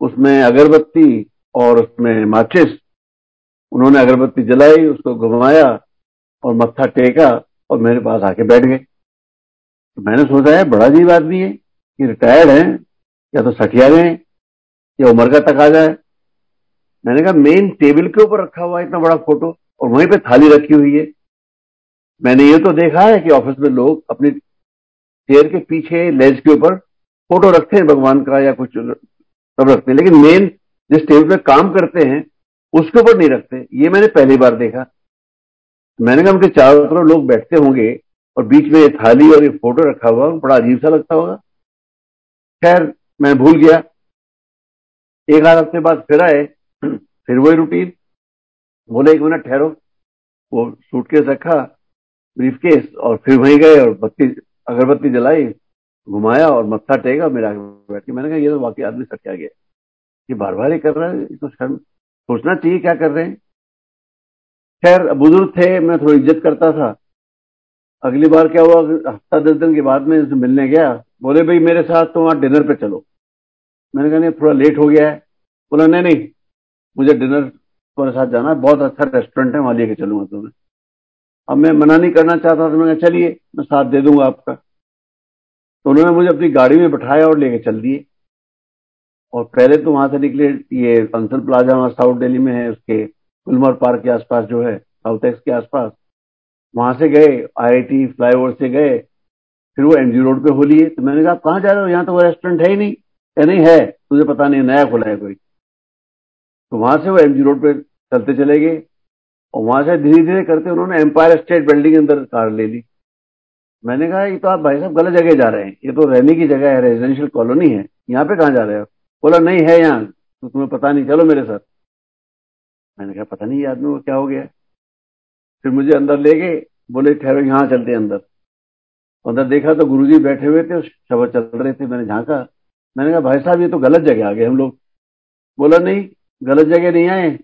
उसमें 0.00 0.42
अगरबत्ती 0.42 1.26
और 1.54 1.82
उसमें 1.82 2.24
माचिस। 2.24 2.76
उन्होंने 3.72 4.00
अगरबत्ती 4.00 4.42
जलाई, 4.42 4.86
उसको 4.86 5.14
घुमाया 5.14 5.66
और 6.44 6.54
मत्था 6.54 6.86
टेका 6.86 7.30
और 7.70 7.78
मेरे 7.78 8.00
पास 8.00 8.22
आके 8.22 8.42
बैठ 8.42 8.64
गए। 8.64 8.78
तो 8.78 10.02
मैंने 10.02 10.22
सोचा 10.24 10.56
है 10.56 10.64
बड़ा 10.64 10.86
अजीब 10.86 11.10
आदमी 11.10 11.40
है। 11.40 11.52
कि 11.52 12.06
रिटायर्ड 12.06 12.50
है, 12.50 12.62
या 13.34 13.42
तो 13.42 13.50
सठिया 13.52 13.88
गए 13.88 14.10
या 14.98 15.10
उम्र 15.10 15.32
का 15.32 15.40
तक 15.40 15.60
आ 15.60 15.68
जाए 15.68 15.88
मैंने 17.04 17.22
कहा, 17.22 17.32
मेन 17.32 17.68
टेबल 17.70 18.08
के 18.08 18.22
ऊपर 18.22 18.42
रखा 18.42 18.64
हुआ 18.64 18.80
इतना 18.80 18.98
बड़ा 18.98 19.16
फ़ोटो 19.16 19.54
और 19.80 19.88
वहीं 19.88 20.06
पे 20.06 20.16
थाली 20.20 20.48
रखी 20.48 20.74
हुई 20.74 20.96
है। 20.98 21.06
मैंने 22.22 22.44
ये 22.44 22.58
तो 22.58 22.72
देखा 22.72 23.00
है 23.00 23.18
कि 23.20 23.30
ऑफ़िस 23.30 23.58
में 23.58 23.68
लोग 23.70 24.04
अपनी 24.10 24.30
चेयर 25.30 25.48
के 25.48 25.58
पीछे 25.58 26.10
लेज 26.10 26.40
के 26.40 26.52
ऊपर 26.52 26.76
फ़ोटो 27.30 27.50
रखते 27.50 27.76
हैं 27.76 27.86
भगवान 27.86 28.22
का 28.24 28.38
या 28.40 28.52
कुछ 28.52 28.70
सब 28.70 29.68
रखते 29.68 29.90
हैं। 29.90 29.98
लेकिन 29.98 30.14
मेन 30.14 30.46
जिस 30.90 31.06
टेबल 31.06 31.28
पे 31.28 31.36
काम 31.42 31.72
करते 31.74 32.06
हैं, 32.08 32.24
उसके 32.72 33.00
ऊपर 33.00 33.18
नहीं 33.18 33.28
रखते। 33.28 33.56
ये 33.74 33.88
मैंने 33.88 34.06
पहली 34.06 34.36
बार 34.36 34.56
देखा। 34.56 34.84
मैंने 36.00 36.22
कहा, 36.22 36.32
उनके 36.32 36.48
चारों 36.48 36.84
तरफ़ 36.86 37.08
लोग 37.08 37.26
बैठते 37.26 37.56
होंगे 37.56 37.88
और 38.36 38.46
बीच 38.46 38.72
में 38.72 38.80
ये 38.80 38.88
थाली 38.88 39.30
और 39.30 39.42
ये 39.42 39.48
फ़ोटो 39.50 39.88
रखा 39.90 40.08
हुआ 40.08 40.30
बड़ा 40.36 40.56
अजीब 40.56 40.78
सा 40.78 40.88
लगता 40.88 41.14
होगा। 41.14 41.34
खैर, 42.62 42.92
मैं 43.22 43.36
भूल 43.38 43.58
गया। 43.58 43.82
एक 45.28 45.46
आध 45.46 45.58
हफ़्ते 45.58 45.80
बाद 45.80 46.04
फिर 46.08 46.22
आए, 46.22 46.44
फिर 46.84 47.38
वही 47.38 47.56
रूटीन 47.56 47.92
बोले, 48.90 49.12
एक 49.12 49.20
मिनट 49.20 49.44
ठहरो। 49.44 49.68
वो 50.52 50.70
सूटकेस 50.80 51.26
रखा 51.26 51.54
ब्रीफ 52.36 52.56
केस 52.56 52.94
और 52.94 53.16
फिर 53.16 53.38
वहीं 53.38 53.58
गए 53.58 53.80
और 53.80 53.90
बत्ती 53.98 54.26
अगरबत्ती 54.70 55.10
जलाई, 55.10 55.44
घुमाया 56.08 56.48
और 56.48 56.64
मत्था 56.66 56.96
टेका 56.98 57.28
मेरे 57.30 57.48
बैठ 57.54 58.04
के। 58.04 58.12
मैंने 58.12 58.28
कहा, 58.28 58.38
ये 58.38 58.48
तो 58.48 58.58
वाकई 58.60 58.82
आदमी 58.82 59.04
सट्टा 59.04 59.34
गया 59.34 59.48
ये 60.28 60.34
बार 60.36 60.54
बार 60.54 60.72
ही 60.72 60.78
कर 60.78 60.94
रहा 60.94 61.10
है 61.10 61.36
तो 61.36 61.48
शर्म 61.48 61.76
सोचना 61.76 62.54
चाहिए 62.54 62.78
क्या 62.78 62.94
कर 62.94 63.10
रहे 63.10 63.24
हैं। 63.24 63.34
खैर, 64.82 65.12
बुज़ुर्ग 65.14 65.50
थे, 65.52 65.78
मैं 65.80 65.98
थोड़ी 65.98 66.18
इज़्ज़त 66.18 66.40
करता 66.42 66.70
था। 66.72 66.94
अगली 68.02 68.28
बार 68.28 68.48
क्या 68.48 68.62
हुआ? 68.62 68.80
हफ़्ता 69.08 69.38
दस 69.40 69.56
दिन 69.56 69.74
के 69.74 69.80
बाद 69.82 70.02
में 70.02 70.18
मिलने 70.36 70.66
गया। 70.68 70.92
बोले, 71.22 71.42
भाई, 71.42 71.58
मेरे 71.60 71.82
साथ 71.82 72.06
तो 72.14 72.22
वहाँ 72.24 72.38
डिनर 72.40 72.66
पे 72.68 72.74
चलो। 72.76 73.04
मैंने 73.94 74.10
कहा, 74.10 74.18
नहीं, 74.18 74.30
थोड़ा 74.32 74.52
लेट 74.52 74.78
हो 74.78 74.86
गया 74.86 75.10
है। 75.10 75.16
बोला, 75.72 75.86
नहीं 75.86 76.02
नहीं, 76.02 76.28
मुझे 76.96 77.14
डिनर 77.14 77.42
तुम्हारे 77.42 78.16
साथ 78.16 78.32
जाना 78.32 78.48
है। 78.48 78.54
बहुत 78.60 78.80
अच्छा 78.82 79.10
रेस्टोरेंट 79.10 79.54
है, 79.54 79.60
वहाँ 79.60 79.74
लेके 79.74 79.94
चलूँगा 79.94 80.24
तुम्हें। 80.26 80.52
अब 81.48 81.56
मैं 81.56 81.70
मना 81.70 81.96
नहीं 81.96 82.10
करना 82.10 82.36
चाहता 82.36 82.70
था 82.70 82.76
मैंने 82.76 82.94
कहा, 82.94 83.08
चलिए, 83.08 83.40
मैं 83.56 83.64
साथ 83.64 83.84
दे 83.84 84.00
दूँगा 84.00 84.24
आपका। 84.24 84.54
तो 85.84 85.90
उन्होंने 85.90 86.10
मुझे 86.10 86.28
अपनी 86.28 86.48
गाड़ी 86.48 86.76
में 86.76 86.90
बैठाया 86.90 87.26
और 87.26 87.38
लेके 87.38 87.58
चल 87.58 87.80
दिए। 87.80 88.04
और 89.32 89.44
पहले 89.44 89.76
तो 89.76 89.92
वहाँ 89.92 90.08
से 90.08 90.18
निकले, 90.18 90.48
ये 90.72 91.06
कंसल 91.06 91.40
प्लाजा 91.40 91.76
वहाँ 91.76 91.90
साउथ 91.90 92.18
दिल्ली 92.18 92.38
में 92.38 92.52
है, 92.52 92.70
उसके 92.70 93.04
गुलमर 93.46 93.72
पार्क 93.72 94.02
के 94.02 94.10
आसपास 94.10 94.44
जो 94.44 94.62
है, 94.62 94.78
साउथ 94.78 95.24
एक्स 95.24 95.40
के 95.40 95.50
आसपास। 95.50 95.92
वहाँ 96.76 96.94
से 96.94 97.08
गए, 97.08 97.48
आईआईटी 97.60 98.06
फ्लाईओवर 98.06 98.52
से 98.52 98.68
गए, 98.68 98.98
फिर 99.76 99.84
वो 99.84 99.94
एमजी 99.94 100.18
रोड 100.18 100.44
पे 100.46 100.54
हो 100.54 100.62
लिए 100.62 100.88
तो 100.88 101.02
मैंने 101.02 101.22
कहा 101.24 101.34
कहाँ 101.34 101.60
जा 101.60 101.72
रहे 101.72 101.82
हो? 101.82 101.88
यहाँ 101.88 102.06
तो 102.06 102.12
वो 102.12 102.20
रेस्टोरेंट 102.20 102.60
है 102.60 102.68
ही 102.68 102.76
नहीं। 102.76 102.94
या 103.36 103.44
नहीं 103.44 103.66
है 103.66 103.86
तुझे 103.86 104.24
पता 104.24 104.48
नहीं 104.48 104.62
नया 104.62 104.84
खुला 104.84 105.08
है 105.08 105.16
कोई। 105.16 105.34
तो 105.34 106.76
वहाँ 106.76 106.96
से 106.98 107.10
वो 107.10 107.18
एमजी 107.18 107.42
रोड 107.42 107.62
पे 107.62 107.72
चलते 107.82 108.34
चले 108.34 108.58
गए। 108.60 108.76
और 109.54 109.64
वहाँ 109.64 109.82
से 109.82 109.96
धीरे 109.98 110.22
धीरे 110.26 110.42
करते 110.42 110.70
उन्होंने 110.70 111.00
एम्पायर 111.00 111.38
स्टेट 111.38 111.66
बिल्डिंग 111.66 111.94
के 111.94 111.98
अंदर 111.98 112.24
कार 112.24 112.50
ले 112.50 112.66
ली। 112.66 112.84
मैंने 113.84 114.08
कहा, 114.08 114.24
ये 114.24 114.38
तो 114.38 114.48
आप 114.48 114.60
भाई 114.60 114.80
साहब 114.80 114.94
गलत 114.94 115.18
जगह 115.18 115.34
जा 115.34 115.48
रहे 115.48 115.64
हैं। 115.64 115.76
ये 115.84 115.92
तो 115.92 116.06
रहने 116.06 116.34
की 116.34 116.48
जगह 116.48 116.74
है 116.74 116.80
रेजिडेंशियल 116.80 117.28
कॉलोनी 117.28 117.68
है। 117.68 117.86
यहाँ 118.10 118.24
पे 118.24 118.36
कहाँ 118.36 118.50
जा 118.50 118.64
रहे 118.64 118.78
हो? 118.78 118.84
बोला, 119.22 119.38
नहीं 119.38 119.58
है 119.58 119.80
यहाँ। 119.80 120.04
तो 120.06 120.48
तुम्हें 120.48 120.70
पता 120.70 120.92
नहीं। 120.92 121.06
चलो 121.06 121.24
मेरे 121.24 121.42
साथ। 121.44 121.58
मैंने 123.00 123.14
कहा, 123.14 123.24
पता 123.24 123.46
नहीं 123.46 123.60
ये 123.60 123.66
आदमी 123.66 123.84
को 123.84 123.98
क्या 123.98 124.14
हो 124.14 124.26
गया? 124.26 124.42
फिर 125.62 125.72
मुझे 125.72 125.90
अंदर 125.96 126.18
ले 126.18 126.34
गए। 126.34 126.66
बोले, 126.90 127.14
ठहरो, 127.14 127.40
यहाँ 127.40 127.66
चलते 127.66 127.94
अंदर। 127.94 128.16
अंदर 129.26 129.44
देखा 129.44 129.74
तो 129.74 129.86
गुरुजी 129.86 130.18
बैठे 130.18 130.46
हुए 130.46 130.62
थे 130.62 130.82
शब्द 130.82 131.32
चल 131.32 131.58
रहे 131.58 131.72
थे। 131.72 131.86
मैंने 131.86 132.06
झांका। 132.06 132.46
मैंने 132.98 133.10
कहा, 133.10 133.20
भाई 133.20 133.38
साहब, 133.38 133.60
ये 133.60 133.68
तो 133.68 133.78
गलत 133.78 134.00
जगह 134.00 134.28
आ 134.28 134.32
गए 134.32 134.44
हम 134.44 134.56
लोग। 134.56 134.78
बोला, 135.58 135.78
नहीं, 135.78 136.08
गलत 136.42 136.66
जगह 136.66 136.92
नहीं 136.92 137.08
आए 137.08 137.36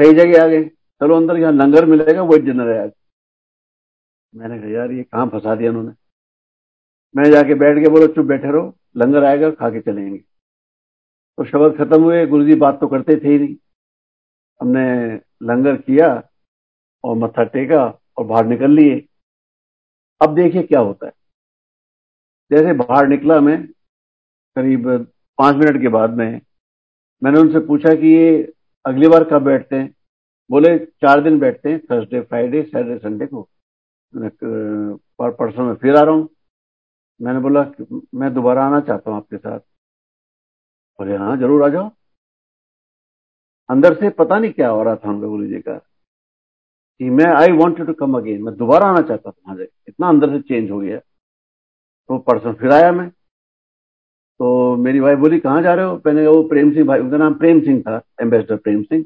सही 0.00 0.12
जगह 0.12 0.44
आ 0.44 0.46
गए। 0.46 0.70
चलो 1.02 1.16
अंदर 1.16 1.36
यहाँ 1.36 1.52
लंगर 1.52 1.84
मिलेगा 1.86 2.22
वही 2.22 2.38
डिनर 2.38 2.68
है 2.68 2.82
आज। 2.82 2.92
मैंने 4.34 4.58
कहा, 4.58 4.68
यार, 4.68 4.90
ये 4.90 5.02
कहाँ 5.02 5.26
फंसा 5.26 5.54
दिया 5.54 5.70
उन्होंने? 5.70 5.92
मैं 7.16 7.30
जाके 7.30 7.54
बैठ 7.54 7.78
के 7.78 7.88
बोलो, 7.88 8.06
चुप 8.06 8.26
बैठे 8.26 8.52
रहो, 8.52 8.76
लंगर 8.96 9.24
आएगा 9.24 9.50
खा 9.50 9.70
के 9.70 9.80
चलेंगे। 9.80 10.18
तो 11.38 11.44
शब्द 11.44 11.78
खत्म 11.78 12.02
हुए 12.02 12.26
गुरु 12.26 12.44
जी 12.44 12.54
बात 12.54 12.80
तो 12.80 12.88
करते 12.88 13.16
थे 13.16 13.28
ही 13.28 13.38
नहीं। 13.38 13.56
हमने 14.60 15.14
लंगर 15.42 15.76
किया 15.76 16.28
और 17.04 17.16
मत्था 17.16 17.44
टेका 17.44 17.98
और 18.16 18.24
बाहर 18.24 18.46
निकल 18.46 18.70
लिए। 18.70 19.08
अब 20.22 20.34
देखिए 20.34 20.62
क्या 20.62 20.80
होता 20.80 21.06
है। 21.06 21.12
जैसे 22.52 22.72
बाहर 22.72 23.06
निकला 23.06 23.40
मैं, 23.40 23.66
करीब 24.56 25.12
पाँच 25.38 25.56
मिनट 25.56 25.80
के 25.80 25.88
बाद 25.88 26.10
में, 26.10 26.40
मैंने 27.22 27.40
उनसे 27.40 27.60
पूछा 27.60 27.94
कि 27.94 28.06
ये 28.06 28.52
अगली 28.86 29.08
बार 29.08 29.24
कब 29.24 29.42
बैठते 29.42 29.76
हैं? 29.76 29.94
बोले, 30.50 30.76
चार 30.78 31.20
दिन 31.22 31.38
बैठते 31.40 31.70
हैं 31.70 31.78
थर्सडे 31.80 32.20
फ्राइडे 32.22 32.62
सैटरडे 32.62 32.98
संडे 32.98 33.26
को। 33.26 33.48
पर 34.12 35.30
परसों 35.32 35.64
में 35.64 35.74
फिर 35.76 35.96
आ 35.96 36.02
रहा 36.02 36.14
हूँ। 36.14 36.28
मैंने 37.20 37.40
बोला, 37.40 37.64
मैं 38.14 38.32
दोबारा 38.34 38.64
आना 38.66 38.80
चाहता 38.80 39.10
हूँ 39.10 39.18
आपके 39.18 39.36
साथ। 39.36 39.58
बोले 40.98 41.16
हाँ 41.16 41.36
ज़रूर 41.36 41.64
आ 41.64 41.68
जाओ। 41.68 41.90
अंदर 43.68 43.94
से 43.94 44.10
पता 44.12 44.38
नहीं 44.38 44.52
क्या 44.52 44.68
हो 44.68 44.82
रहा 44.82 44.96
था 44.96 45.08
हम 45.08 45.20
लोगों 45.22 45.44
जी 45.44 45.60
का, 45.60 45.74
कि 45.74 47.10
मैं 47.10 47.26
I 47.26 47.52
want 47.54 47.78
to 47.78 47.92
come 47.94 48.16
again 48.16 48.42
मैं 48.42 48.54
दोबारा 48.56 48.86
आना 48.86 49.00
चाहता 49.02 49.30
था 49.30 49.34
वहाँ 49.48 49.64
इतना 49.88 50.08
अंदर 50.08 50.30
से 50.30 50.40
चेंज 50.40 50.70
हो 50.70 50.78
गया। 50.80 50.98
तो 50.98 52.18
परसों 52.20 52.52
फिर 52.54 52.72
आया 52.72 52.92
मैं। 52.92 53.08
तो 54.40 54.76
मेरी 54.76 55.00
वाइफ 55.00 55.18
बोली, 55.18 55.38
कहाँ 55.40 55.62
जा 55.62 55.74
रहे 55.74 55.84
हो? 55.84 56.00
मैंने 56.06 56.26
वो 56.26 56.42
प्रेम 56.48 56.72
सिंह 56.72 56.86
भाई, 56.86 57.00
उनका 57.00 57.16
नाम 57.16 57.34
प्रेम 57.34 57.60
सिंह 57.62 57.80
था 57.82 58.00
एम्बेसडर 58.22 58.56
प्रेम 58.58 58.82
सिंह। 58.82 59.04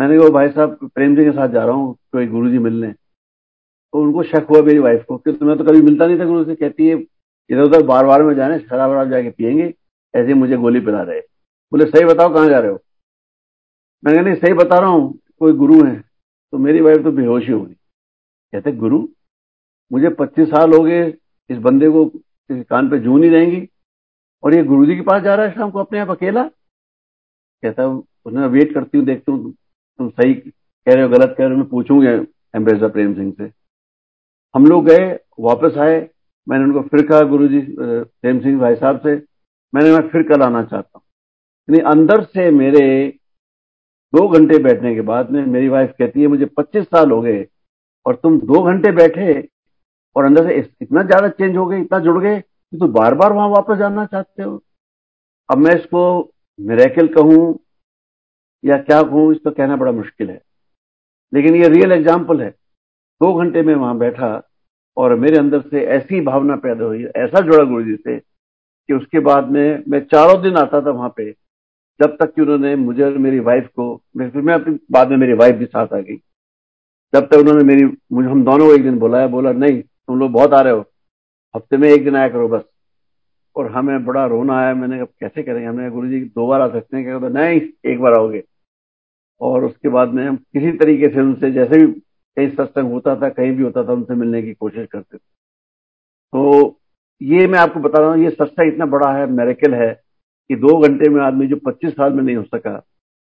मैंने 0.00 0.18
कहा 0.18 0.28
भाई 0.28 0.48
साहब, 0.50 0.90
प्रेम 0.94 1.14
सिंह 1.16 1.26
के 1.26 1.32
साथ 1.36 1.48
जा 1.48 1.64
रहा 1.64 1.74
हूँ, 1.74 1.94
कोई 2.12 2.26
गुरु 2.26 2.50
जी 2.50 2.58
मिलने। 2.58 2.92
तो 2.92 4.02
उनको 4.02 4.22
शक 4.22 4.46
हुआ 4.50 4.60
मेरी 4.62 4.78
वाइफ 4.78 5.04
को, 5.08 5.16
क्योंकि 5.18 5.44
मैं 5.44 5.56
तो 5.58 5.64
कभी 5.64 5.82
मिलता 5.82 6.06
नहीं 6.06 6.18
था 6.20 6.24
गुरु 6.24 6.44
से। 6.44 6.54
कहती 6.54 6.86
है, 6.88 6.96
इधर 7.50 7.62
उधर 7.62 7.82
बार 7.86 8.06
बार 8.06 8.22
में 8.22 8.34
जाने 8.34 8.58
शराब 8.58 8.90
वराब 8.90 9.10
जाके 9.10 9.30
पियेंगे, 9.30 9.72
ऐसे 10.14 10.34
मुझे 10.34 10.56
गोली 10.56 10.80
पिला 10.80 11.02
रहे 11.02 11.20
बोले, 11.72 11.84
सही 11.86 12.04
बताओ, 12.04 12.32
कहाँ 12.34 12.48
जा 12.48 12.58
रहे 12.58 12.70
हो? 12.70 12.78
मैंने 14.02 14.16
कहा, 14.16 14.24
नहीं, 14.24 14.34
सही 14.36 14.54
बता 14.54 14.78
रहा 14.78 14.90
हूँ, 14.90 15.18
कोई 15.38 15.52
गुरु 15.54 15.82
है। 15.84 15.94
तो 16.52 16.58
मेरी 16.58 16.80
वाइफ 16.80 17.02
तो 17.04 17.12
बेहोश 17.12 17.46
ही 17.46 17.52
होगी 17.52 17.74
कहते, 18.52 18.72
गुरु, 18.74 19.06
मुझे 19.90 20.08
पच्चीस 20.10 20.48
साल 20.48 20.72
हो 20.74 20.82
गए, 20.84 21.08
इस 21.50 21.58
बंदे 21.58 21.88
को 21.90 22.04
कान 22.50 22.90
पे 22.90 22.98
जू 22.98 23.18
नहीं 23.18 23.30
रहेंगी, 23.30 23.66
और 24.42 24.54
ये 24.54 24.62
गुरु 24.64 24.86
जी 24.86 24.96
के 24.96 25.02
पास 25.02 25.22
जा 25.22 25.34
रहा 25.34 25.46
है 25.46 25.54
शाम 25.54 25.70
को 25.70 25.78
अपने 25.78 25.98
आप 25.98 26.10
अकेला? 26.10 26.44
कहता 27.62 27.86
उसने 27.88 28.46
वेट 28.48 28.74
करती 28.74 28.98
हूँ, 28.98 29.06
देखती 29.06 29.32
हूँ 29.32 29.54
तुम 30.00 30.08
सही 30.10 30.34
कह 30.34 30.94
रहे 30.94 31.02
हो, 31.02 31.08
गलत 31.08 31.34
कह 31.38 31.44
रहे 31.44 31.50
हो, 31.50 31.56
मैं 31.56 31.68
पूछूँगा 31.68 32.10
एम्बेसडर 32.54 32.88
प्रेम 32.90 33.14
सिंह 33.14 33.32
से। 33.32 33.50
हम 34.54 34.66
लोग 34.66 34.84
गए, 34.86 35.08
वापस 35.40 35.76
आए, 35.78 35.98
मैंने 36.46 36.64
उनको 36.64 36.80
फिर 36.88 37.06
कहा 37.08 37.20
गुरु 37.28 37.48
जी 37.48 37.60
प्रेम 37.70 38.40
सिंह 38.40 38.58
भाई 38.60 38.74
साहब 38.76 39.00
से, 39.00 39.14
मैंने 39.72 39.92
मैं 39.92 40.08
फिर 40.10 40.22
कल 40.28 40.42
आना 40.42 40.62
चाहता 40.64 40.90
हूँ। 40.94 41.02
यानी 41.68 41.82
अंदर 41.90 42.24
से 42.24 42.50
मेरे 42.52 42.82
दो 44.12 44.26
घंटे 44.28 44.58
बैठने 44.62 44.94
के 44.94 45.00
बाद 45.04 45.30
में 45.30 45.44
मेरी 45.46 45.68
वाइफ 45.68 45.94
कहती 45.98 46.22
है, 46.22 46.26
मुझे 46.28 46.46
पच्चीस 46.56 46.84
साल 46.86 47.10
हो 47.10 47.20
गए 47.22 47.46
और 48.06 48.14
तुम 48.16 48.40
दो 48.42 48.62
घंटे 48.64 48.92
बैठे 48.94 49.40
और 50.16 50.24
अंदर 50.24 50.46
से 50.46 50.58
इतना 50.82 51.02
ज़्यादा 51.02 51.28
चेंज 51.30 51.56
हो 51.56 51.66
गए, 51.66 51.80
इतना 51.80 51.98
जुड़ 52.00 52.18
गए 52.18 52.38
कि 52.40 52.78
तुम 52.78 52.92
बार 52.92 53.14
बार 53.14 53.32
वहाँ 53.32 53.48
वापस 53.50 53.78
जाना 53.78 54.06
चाहते 54.06 54.42
हो? 54.42 54.62
अब 55.48 55.58
मैं 55.58 55.74
इसको 55.74 56.32
मेरेकल 56.58 57.08
कहूँ 57.14 57.58
या 58.64 58.78
क्या 58.78 59.02
कहूँ 59.02 59.32
इसको 59.32 59.50
कहना 59.50 59.76
बड़ा 59.76 59.92
मुश्किल 59.92 60.30
है। 60.30 60.40
लेकिन 61.32 61.54
ये 61.56 61.68
रियल 61.68 61.92
एग्ज़ाम्पल 61.92 62.40
है। 62.40 62.50
दो 63.20 63.32
घंटे 63.34 63.62
में 63.62 63.74
वहाँ 63.74 63.96
बैठा 63.98 64.30
और 64.96 65.14
मेरे 65.14 65.38
अंदर 65.38 65.60
से 65.60 65.84
ऐसी 65.86 66.20
भावना 66.20 66.56
पैदा 66.56 66.84
हुई, 66.84 67.04
ऐसा 67.06 67.40
जुड़ा 67.40 67.64
गुरु 67.64 67.82
जी 67.82 67.96
से 67.96 68.18
कि 68.18 68.94
उसके 68.94 69.18
बाद 69.20 69.48
में 69.48 69.82
मैं 69.88 70.00
चारों 70.04 70.40
दिन 70.42 70.56
आता 70.56 70.80
था 70.80 70.90
वहाँ 70.90 71.12
पे, 71.16 71.30
जब 72.00 72.16
तक 72.16 72.34
कि 72.34 72.42
उन्होंने 72.42 72.74
मुझे 72.76 73.02
और 73.02 73.18
मेरी 73.18 73.38
वाइफ 73.40 73.68
को 73.76 73.94
फिर 74.18 74.42
मैं 74.42 74.54
अपनी, 74.54 74.78
बाद 74.92 75.08
में 75.08 75.16
मेरी 75.16 75.32
वाइफ 75.32 75.56
भी 75.56 75.64
साथ 75.64 75.92
आ 75.94 76.00
गई। 76.00 76.16
जब 77.12 77.28
तक 77.28 77.36
उन्होंने 77.36 77.64
मेरी, 77.64 77.84
मुझे, 78.12 78.28
हम 78.28 78.44
दोनों 78.44 78.66
को 78.66 78.74
एक 78.74 78.82
दिन 78.82 78.98
बुलाया, 78.98 79.26
बोला, 79.26 79.52
नहीं, 79.52 79.80
तुम 79.82 80.18
लोग 80.18 80.30
बहुत 80.32 80.52
आ 80.52 80.60
रहे 80.60 80.72
हो, 80.72 80.84
हफ़्ते 81.56 81.76
में 81.76 81.88
एक 81.88 82.04
दिन 82.04 82.16
आया 82.16 82.28
करो 82.28 82.48
बस। 82.48 82.62
और 83.56 83.70
हमें 83.72 84.04
बड़ा 84.04 84.26
रोना 84.26 84.58
आया, 84.58 84.74
मैंने 84.74 84.96
कहा 84.96 85.04
कैसे 85.20 85.42
करेंगे? 85.42 85.66
हमने 85.66 85.90
गुरु 85.90 86.08
जी 86.08 86.20
दो 86.20 86.46
बार 86.46 86.60
आ 86.60 86.68
सकते 86.68 86.96
हैं। 86.96 87.04
क्या 87.04 87.28
नहीं, 87.28 87.60
एक 87.84 88.00
बार 88.00 88.14
आओगे। 88.14 88.42
और 89.40 89.64
उसके 89.64 89.88
बाद 89.88 90.08
में 90.08 90.26
हम 90.26 90.36
किसी 90.36 90.72
तरीके 90.72 91.08
से 91.08 91.20
उनसे, 91.20 91.50
जैसे 91.50 91.86
भी 91.86 91.92
कहीं 92.36 92.50
सत्संग 92.50 92.92
होता 92.92 93.16
था, 93.16 93.28
कहीं 93.28 93.52
भी 93.52 93.62
होता 93.62 93.84
था, 93.84 93.92
उनसे 93.92 94.14
मिलने 94.14 94.42
की 94.42 94.54
कोशिश 94.54 94.86
करते 94.92 95.16
थे। 95.16 95.20
तो 96.32 96.80
ये 97.22 97.46
मैं 97.46 97.58
आपको 97.58 97.80
बता 97.80 97.98
रहा 97.98 98.10
हूँ, 98.10 98.24
ये 98.24 98.30
सत्संग 98.30 98.72
इतना 98.72 98.86
बड़ा 98.86 99.12
है, 99.12 99.26
मेरेकल 99.26 99.74
है, 99.74 100.02
कि 100.48 100.56
दो 100.56 100.78
घंटे 100.78 101.08
में 101.08 101.22
आदमी 101.22 101.46
जो 101.46 101.56
25 101.56 101.92
साल 101.92 102.12
में 102.12 102.22
नहीं 102.22 102.36
हो 102.36 102.42
सका, 102.42 102.76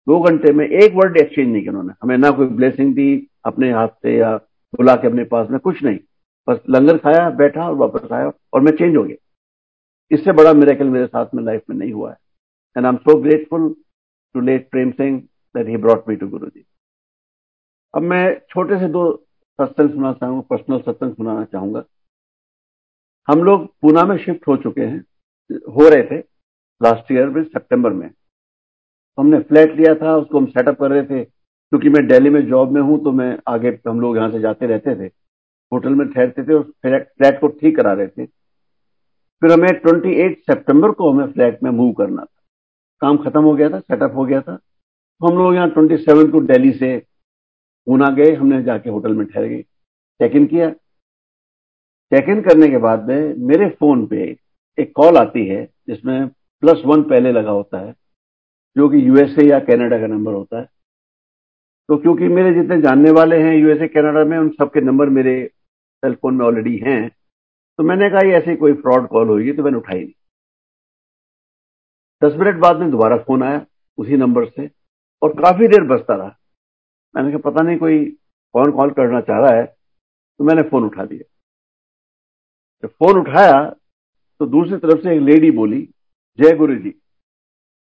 दो 0.07 0.21
घंटे 0.21 0.53
में 0.53 0.69
एक 0.69 0.93
वर्ड 0.95 1.17
एक्सचेंज 1.17 1.53
नहीं 1.53 1.63
किया 1.63 1.71
उन्होंने। 1.71 1.93
हमें 2.03 2.19
ना 2.19 2.31
कोई 2.31 2.47
ब्लेसिंग 2.47 2.95
दी 2.95 3.29
अपने 3.45 3.73
हाथ 3.73 3.89
से 3.89 4.17
या 4.17 4.37
बुला 4.75 4.97
के 4.97 5.07
अपने 5.07 5.25
पास 5.25 5.51
में, 5.51 5.61
कुछ 5.61 5.83
नहीं। 5.83 5.99
बस 6.49 6.61
लंगर 6.71 6.97
खाया, 6.97 7.31
बैठा 7.31 7.69
और 7.69 7.75
वापस 7.75 8.13
आया 8.13 8.33
और 8.53 8.61
मैं 8.61 8.73
चेंज 8.73 8.97
हो 8.97 9.05
गया। 9.05 9.17
इससे 10.11 10.33
बड़ा 10.33 10.53
मेरेकल 10.53 10.89
मेरे 10.89 11.07
साथ 11.07 11.27
में 11.35 11.45
लाइफ 11.45 11.63
में 11.71 11.77
नहीं 11.77 11.93
हुआ 11.93 12.11
है। 12.11 12.17
And 12.77 12.87
I 12.87 12.93
am 12.93 12.97
so 12.97 13.21
grateful 13.21 13.75
to 14.35 14.41
let 14.41 14.71
Prem 14.71 14.91
Singh 14.91 15.23
that 15.57 15.69
he 15.69 15.77
brought 15.77 16.09
me 16.09 16.17
to 16.17 16.29
Guru 16.29 16.47
ji 16.47 16.65
अब 17.95 18.03
मैं 18.03 18.41
छोटे 18.51 18.79
से 18.79 18.89
दो 18.89 19.05
सत्संग 19.59 19.91
सुना 19.91 20.13
चाहूँगा 20.13 20.41
पर्सनल 20.51 20.79
सत्संग 20.79 21.15
सुनाना 21.15 21.45
चाहूँगा। 21.45 21.85
हम 23.29 23.43
लोग 23.43 23.67
पूना 23.83 24.05
में 24.05 24.17
शिफ्ट 24.19 24.49
हो 24.49 24.57
चुके 24.57 24.81
हैं, 24.81 25.05
हो 25.51 25.89
रहे 25.89 26.03
थे 26.03 26.19
लास्ट 26.81 27.13
ईयर 27.13 27.29
में 27.29 27.43
सितंबर 27.45 27.93
में। 27.93 28.11
हमने 29.19 29.39
फ्लैट 29.41 29.77
लिया 29.77 29.95
था, 29.95 30.17
उसको 30.17 30.39
हम 30.39 30.47
सेटअप 30.47 30.79
कर 30.81 30.91
रहे 30.91 31.03
थे। 31.03 31.25
क्योंकि 31.25 31.89
मैं 31.89 32.07
दिल्ली 32.07 32.31
में 32.31 32.47
जॉब 32.47 32.73
में 32.73 32.81
हूँ 32.83 33.03
तो 33.05 33.13
मैं 33.13 33.39
आगे 33.49 33.79
हम 33.89 34.01
लोग 34.01 34.17
यहाँ 34.17 34.31
से 34.31 34.41
जाते 34.41 34.67
रहते 34.67 34.95
थे। 34.97 35.07
होटल 35.73 35.95
में 35.95 36.07
ठहरते 36.09 36.45
थे 36.45 36.55
और 36.55 36.63
फ्लैट 36.63 37.41
को 37.41 37.49
ठीक 37.49 37.77
करा 37.77 37.93
रहे 37.93 38.07
थे। 38.09 38.27
फिर 38.27 39.53
हमें 39.53 39.69
28 39.69 40.37
सितंबर 40.41 40.91
को 40.91 41.11
हमें 41.11 41.33
फ्लैट 41.33 41.63
में 41.63 41.71
मूव 41.71 41.93
करना 41.93 42.23
था। 42.23 42.43
काम 43.01 43.17
खत्म 43.17 43.43
हो 43.43 43.55
गया 43.55 43.69
था 43.71 43.81
सेटअप 43.81 44.15
हो 44.17 44.25
गया 44.25 44.41
था। 44.41 44.57
तो 44.57 44.74
हम 45.23 45.39
लोग 45.39 45.55
यहाँ 45.55 45.69
27 45.69 46.31
को 46.31 46.41
दिल्ली 46.41 46.73
से 46.73 46.99
पूना 47.87 48.11
गए, 48.11 48.35
हमने 48.35 48.63
जाके 48.63 48.91
होटल 48.91 49.15
में 49.15 49.27
ठहर 49.27 49.45
गए 49.45 49.63
चेक 50.23 50.33
इन 50.33 50.47
किया। 50.47 50.71
चेक 52.15 52.29
इन 52.29 52.41
करने 52.41 52.69
के 52.69 52.79
बाद 52.79 53.09
में 53.09 53.35
मेरे 53.35 53.71
फ़ोन 53.71 54.07
पे 54.07 54.37
एक 54.79 54.93
कॉल 54.97 55.17
आती 55.17 55.47
है, 55.47 55.69
जिसमें 55.89 56.29
प्लस 56.29 56.83
वन 56.87 57.03
पहले 57.03 57.33
लगा 57.33 57.51
होता 57.51 57.79
है, 57.79 57.95
जो 58.77 58.89
कि 58.89 59.09
यूएसए 59.09 59.43
या 59.43 59.59
कनाडा 59.59 59.99
का 59.99 60.07
नंबर 60.07 60.33
होता 60.33 60.59
है। 60.59 60.65
तो 61.89 61.97
क्योंकि 61.97 62.29
मेरे 62.29 62.55
जितने 62.55 62.81
जानने 62.81 63.11
वाले 63.11 63.43
हैं 63.43 63.55
यूएसए 63.55 63.89
कनाडा 63.89 64.25
में, 64.25 64.39
उन 64.39 64.49
सबके 64.49 64.81
नंबर 64.81 65.09
मेरे 65.09 65.51
सेल 66.05 66.15
फ़ोन 66.15 66.35
में 66.35 66.47
ऑलरेडी 66.47 66.77
हैं। 66.77 67.11
तो 67.79 67.83
मैंने 67.83 68.11
कहा, 68.11 68.27
ये 68.27 68.33
ऐसी 68.33 68.57
कोई 68.57 68.73
फ्रॉड 68.73 69.09
कॉल 69.09 69.29
होगी? 69.29 69.53
तो 69.53 69.63
मैंने 69.63 69.77
उठाई 69.77 70.05
नहीं। 70.05 70.13
दस 72.25 72.37
मिनट 72.37 72.57
बाद 72.57 72.77
में 72.77 72.91
दोबारा 72.91 73.17
फ़ोन 73.17 73.43
आया, 73.43 73.67
उसी 73.99 74.17
नंबर 74.17 74.45
से। 74.45 74.84
और 75.25 75.33
काफ़ी 75.33 75.69
देर 75.69 75.85
बसता 75.85 76.15
रहा। 76.15 76.37
मैंने 77.17 77.31
कहा, 77.31 77.51
पता 77.51 77.63
नहीं 77.63 77.79
कोई 77.79 78.05
कौन 78.53 78.73
कॉल 78.73 78.91
करना 78.91 79.21
चाह 79.21 79.39
रहा 79.39 79.61
है। 79.61 79.77
तो 80.39 80.45
मैंने 80.45 80.63
फ़ोन 80.63 80.85
उठा 80.85 81.05
दिया। 81.05 81.23
जब 82.83 82.89
फ़ोन 82.89 83.21
उठाया 83.21 83.75
तो 84.39 84.47
दूसरी 84.47 84.77
तरफ़ 84.77 85.03
से 85.03 85.15
एक 85.15 85.23
लेडी 85.23 85.51
बोली, 85.51 85.89
जय 86.41 86.57
गुरु 86.57 86.75
जी 86.75 87.01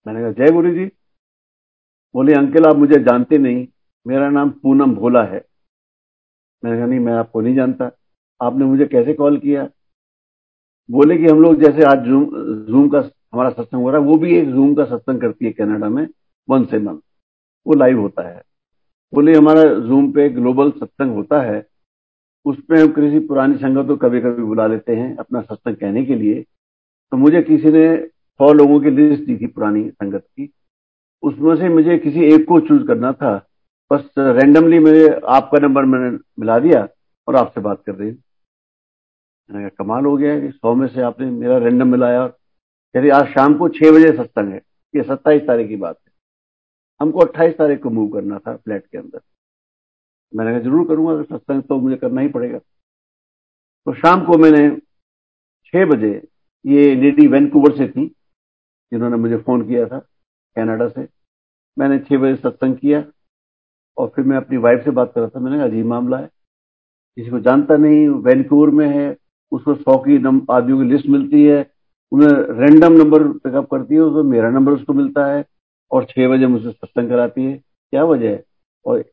मैंने 0.06 0.20
कहा, 0.20 0.30
जय 0.30 0.52
गुरु 0.52 0.74
जी 0.74 0.86
बोले, 2.14 2.34
अंकल, 2.34 2.64
आप 2.64 2.76
मुझे 2.76 2.94
जानते 2.94 3.38
नहीं। 3.38 3.66
मेरा 4.06 4.30
नाम 4.30 4.50
पूनम 4.50 4.94
भोला 4.94 5.22
है। 5.24 5.44
मैंने 6.64 6.76
कहा, 6.76 6.86
नहीं, 6.86 7.00
मैं 7.00 7.12
आपको 7.12 7.40
नहीं 7.40 7.54
जानता। 7.54 7.90
आपने 8.42 8.64
मुझे 8.64 8.86
कैसे 8.86 9.14
कॉल 9.14 9.38
किया? 9.38 9.68
बोले 10.90 11.18
कि, 11.18 11.26
हम 11.26 11.42
लोग 11.42 11.60
जैसे 11.60 11.82
आज 11.82 11.98
जूम 11.98 12.24
जूम 12.64 12.88
का 12.88 12.98
हमारा 13.32 13.50
सत्संग 13.50 13.82
हो 13.82 13.90
रहा 13.90 14.00
है, 14.00 14.06
वो 14.06 14.16
भी 14.16 14.38
एक 14.38 14.50
जूम 14.50 14.74
का 14.74 14.84
सत्संग 14.84 15.20
करती 15.20 15.44
है 15.44 15.52
कनाडा 15.52 15.88
में 15.88 16.08
वन 16.48 16.64
से 16.64 16.78
मंथ। 16.78 16.98
वो 17.66 17.74
लाइव 17.74 18.00
होता 18.00 18.28
है। 18.28 18.42
बोले, 19.14 19.34
हमारा 19.34 19.62
जूम 19.62 20.12
पे 20.12 20.28
ग्लोबल 20.28 20.70
सत्संग 20.70 21.14
होता 21.14 21.40
है। 21.40 21.66
उसमें 22.44 22.80
हम 22.80 22.88
किसी 22.88 23.18
पुरानी 23.18 23.56
संगत 23.56 23.88
को 23.88 23.96
कभी 23.96 24.20
कभी 24.20 24.42
बुला 24.42 24.66
लेते 24.66 24.96
हैं 24.96 25.16
अपना 25.16 25.40
सत्संग 25.40 25.76
कहने 25.76 26.04
के 26.04 26.14
लिए। 26.14 26.42
तो 27.10 27.16
मुझे 27.16 27.42
किसी 27.42 27.70
ने 27.70 28.06
सौ 28.06 28.52
लोगों 28.52 28.80
की 28.80 28.90
लिस्ट 28.90 29.24
दी 29.24 29.36
थी 29.36 29.46
पुरानी 29.46 29.90
संगत 29.90 30.20
की। 30.20 30.52
उसमें 31.22 31.56
से 31.56 31.68
मुझे 31.68 31.98
किसी 31.98 32.20
एक 32.20 32.48
को 32.48 32.60
चूज़ 32.60 32.86
करना 32.86 33.12
था। 33.12 33.46
बस 33.92 34.14
रैंडमली 34.18 34.78
मुझे, 34.78 35.20
आपका 35.28 35.58
नंबर 35.58 35.84
मैंने 35.84 36.18
मिला 36.38 36.58
दिया 36.58 36.88
और 37.28 37.36
आपसे 37.36 37.60
बात 37.60 37.82
कर 37.86 37.94
रही 37.94 38.10
मैंने 39.50 39.68
कहा, 39.68 39.84
कमाल 39.84 40.04
हो 40.04 40.16
गया 40.16 40.40
कि 40.40 40.50
सौ 40.50 40.74
में 40.74 40.88
से 40.88 41.02
आपने 41.02 41.30
मेरा 41.30 41.58
रैंडम 41.58 41.88
मिलाया 41.88 42.22
और 42.22 42.28
कह 42.94 43.00
रही, 43.00 43.10
आज 43.10 43.26
शाम 43.26 43.54
को 43.54 43.68
छह 43.68 43.90
बजे 43.90 44.12
सत्संग 44.12 44.48
है। 44.48 44.62
ये 44.96 45.02
सत्ताईस 45.02 45.42
तारीख 45.42 45.68
की 45.68 45.76
बात 45.76 45.96
है। 46.06 46.12
हमको 47.00 47.20
अट्ठाईस 47.20 47.56
तारीख 47.58 47.82
को 47.82 47.90
मूव 47.90 48.08
करना 48.08 48.38
था 48.38 48.56
फ्लैट 48.56 48.86
के 48.86 48.98
अंदर। 48.98 49.20
मैंने 50.32 50.50
कहा, 50.50 50.60
ज़रूर 50.60 50.86
करूँगा, 50.88 51.12
अगर 51.12 51.24
सत्संग 51.24 51.62
तो 51.62 51.78
मुझे 51.78 51.96
करना 51.96 52.20
ही 52.20 52.28
पड़ेगा। 52.28 52.58
तो 52.58 53.94
शाम 53.94 54.24
को 54.24 54.38
मैंने 54.38 54.68
छह 55.66 55.84
बजे, 55.86 56.10
ये 56.64 56.94
लेडी 56.94 57.26
वैनकूवर 57.26 57.76
से 57.76 57.88
थी, 57.88 58.06
जिन्होंने 58.92 59.16
मुझे 59.16 59.36
फ़ोन 59.36 59.66
किया 59.68 59.86
था 59.88 59.98
कनाडा 60.56 60.88
से। 60.88 61.06
मैंने 61.76 61.98
छह 61.98 62.18
बजे 62.18 62.36
सत्संग 62.36 62.76
किया 62.76 63.04
और 63.96 64.08
फिर 64.16 64.24
मैं 64.24 64.36
अपनी 64.36 64.56
वाइफ 64.56 64.84
से 64.84 64.90
बात 64.90 65.12
कर 65.14 65.20
रहा 65.20 65.28
था। 65.28 65.40
मैंने 65.40 65.56
कहा, 65.56 65.66
अजीब 65.66 65.86
मामला 65.86 66.18
है। 66.18 66.30
किसी 67.16 67.30
को 67.30 67.40
जानता 67.40 67.76
नहीं, 67.76 68.08
वैनकूवर 68.08 68.70
में 68.70 68.86
है, 68.88 69.16
उसको 69.52 69.74
सौ 69.74 69.96
की 69.98 70.16
आदमियों 70.16 70.78
की 70.78 70.84
लिस्ट 70.84 71.06
मिलती 71.06 71.44
है, 71.44 71.70
उन्हें 72.12 72.30
रैंडम 72.58 72.92
नंबर 72.92 73.26
पिकअप 73.34 73.70
करती 73.70 73.94
है 73.94 74.00
उसको 74.00 74.22
मेरा 74.24 74.50
नंबर 74.50 74.72
उसको 74.72 74.92
मिलता 74.92 75.26
है। 75.26 75.44
और 75.90 76.04
छह 76.04 76.28
बजे 76.28 76.46
मुझसे 76.46 76.70
सत्संग 76.72 77.08
कराती 77.08 77.44
है। 77.44 77.58
क्या 77.90 78.04
वजह 78.04 78.30
है? 78.30 78.44
और 78.84 79.04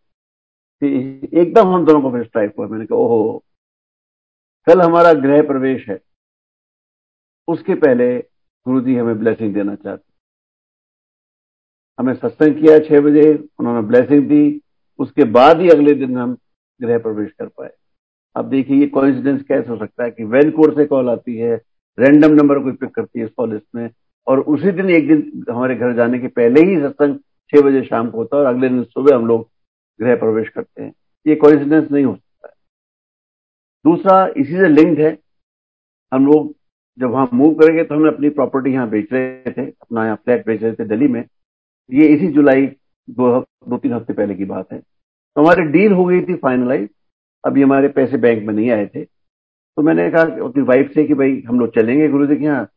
एकदम 1.34 1.68
हम 1.68 1.86
दोनों 1.86 2.02
को 2.02 2.12
फिर 2.12 2.24
स्ट्राइक 2.24 2.54
हुआ। 2.60 2.68
मैंने 2.68 2.86
कहा, 2.86 2.98
ओहो, 2.98 3.44
कल 4.66 4.82
हमारा 4.82 5.14
गृह 5.14 5.42
प्रवेश 5.42 5.90
है। 5.90 6.00
उसके 7.48 7.76
पहले 7.76 8.20
गुरु 8.66 8.82
जी 8.82 8.96
हमें 8.96 9.20
ब्लेसिंग 9.20 9.54
देना 9.54 9.76
चाहते 9.76 10.14
हमें 12.00 12.14
सत्संग 12.14 12.56
किया 12.56 12.80
छह 12.80 13.02
बजे, 13.02 13.50
उन्होंने 13.60 13.88
ब्लेसिंग 13.88 14.30
दी। 14.30 14.62
उसके 15.00 15.24
बाद 15.24 15.62
ही 15.62 15.70
अगले 15.70 15.94
दिन 15.94 16.18
हम 16.18 16.38
गृह 16.82 16.98
प्रवेश 16.98 17.32
कर 17.32 17.48
पाए। 17.48 17.70
अब 18.36 18.50
देखिए, 18.50 18.78
ये 18.78 18.88
कॉन्सिडेंस 18.88 19.42
कैसे 19.42 19.70
हो 19.70 19.78
सकता 19.78 20.04
है 20.04 20.12
कि 20.12 20.24
वैनकोर 20.24 20.76
से 20.76 20.86
कॉल 20.86 21.10
आती 21.10 21.38
है 21.38 21.62
रैंडम 22.00 22.34
नंबर 22.34 22.60
कोई 22.60 22.72
पिक 22.72 22.96
करती 22.96 23.20
है 23.20 23.26
लिस्ट 23.26 23.68
में 23.76 23.90
और 24.28 24.40
उसी 24.40 24.72
दिन, 24.72 24.90
एक 24.90 25.08
दिन 25.08 25.44
हमारे 25.50 25.76
घर 25.76 25.94
जाने 25.96 26.20
के 26.20 26.28
पहले 26.30 26.62
ही 26.62 26.80
सत्संग 26.82 27.16
छह 27.54 27.62
बजे 27.62 27.82
शाम 27.84 28.10
को 28.10 28.18
होता 28.18 28.38
है 28.38 28.44
और 28.44 28.50
अगले 28.50 28.70
दिन 28.70 28.84
सुबह 28.84 29.16
हम 29.16 29.26
लोग 29.28 29.50
गृह 30.00 30.16
प्रवेश 30.16 30.50
करते 30.50 30.84
हैं। 30.84 30.94
ये 31.26 31.36
कोइंसिडेंस 31.36 31.92
नहीं 31.92 32.06
हो 32.06 32.14
सकता 32.16 32.48
है। 32.48 32.54
दूसरा, 33.86 34.26
इसी 34.28 34.54
से 34.54 34.68
लिंक्ड 34.70 35.02
है, 35.02 35.18
हम 36.12 36.26
लोग 36.26 36.54
जब 36.98 37.10
वहाँ 37.12 37.30
मूव 37.34 37.54
करेंगे 37.56 37.84
तो 37.84 37.96
हमने 37.96 38.10
अपनी 38.10 38.30
प्रॉपर्टी 38.32 38.72
यहाँ 38.74 38.90
बेच 38.90 39.14
रहे 39.14 39.52
थे, 39.52 39.62
अपना 39.62 40.06
यहाँ 40.06 40.16
फ्लैट 40.16 40.46
बेच 40.48 40.62
रहे 40.64 40.74
थे 40.74 40.86
दिल्ली 40.86 41.08
में। 41.08 41.24
ये 41.90 42.08
इसी 42.08 42.28
जुलाई 42.34 42.66
दो 43.08 43.40
दो 43.40 43.78
तीन 43.78 43.94
हफ़्ते 43.94 44.14
पहले 44.14 44.36
की 44.36 44.46
बात 44.46 44.72
है। 44.74 44.80
तो 44.80 45.42
हमारी 45.42 45.64
डील 45.72 45.92
हो 45.92 46.06
गई 46.06 46.22
थी 46.22 46.36
फाइनलाइज 46.36 46.90
अभी 47.44 47.62
हमारे 47.62 47.88
पैसे 47.90 48.18
बैंक 48.18 48.44
में 48.44 48.54
नहीं 48.54 48.70
आए 48.72 48.86
थे। 48.86 49.04
तो 49.04 49.82
मैंने 49.82 50.10
कहा 50.12 50.22
अपनी 50.46 50.64
वाइफ 50.64 50.92
से 50.94 51.04
कि 51.04 51.14
भाई, 51.14 51.42
हम 51.48 51.60
लोग 51.60 51.74
चलेंगे 51.76 52.08
गुरु 52.10 52.28
जी 52.28 52.36
के 52.36 52.44
यहाँ 52.46 52.68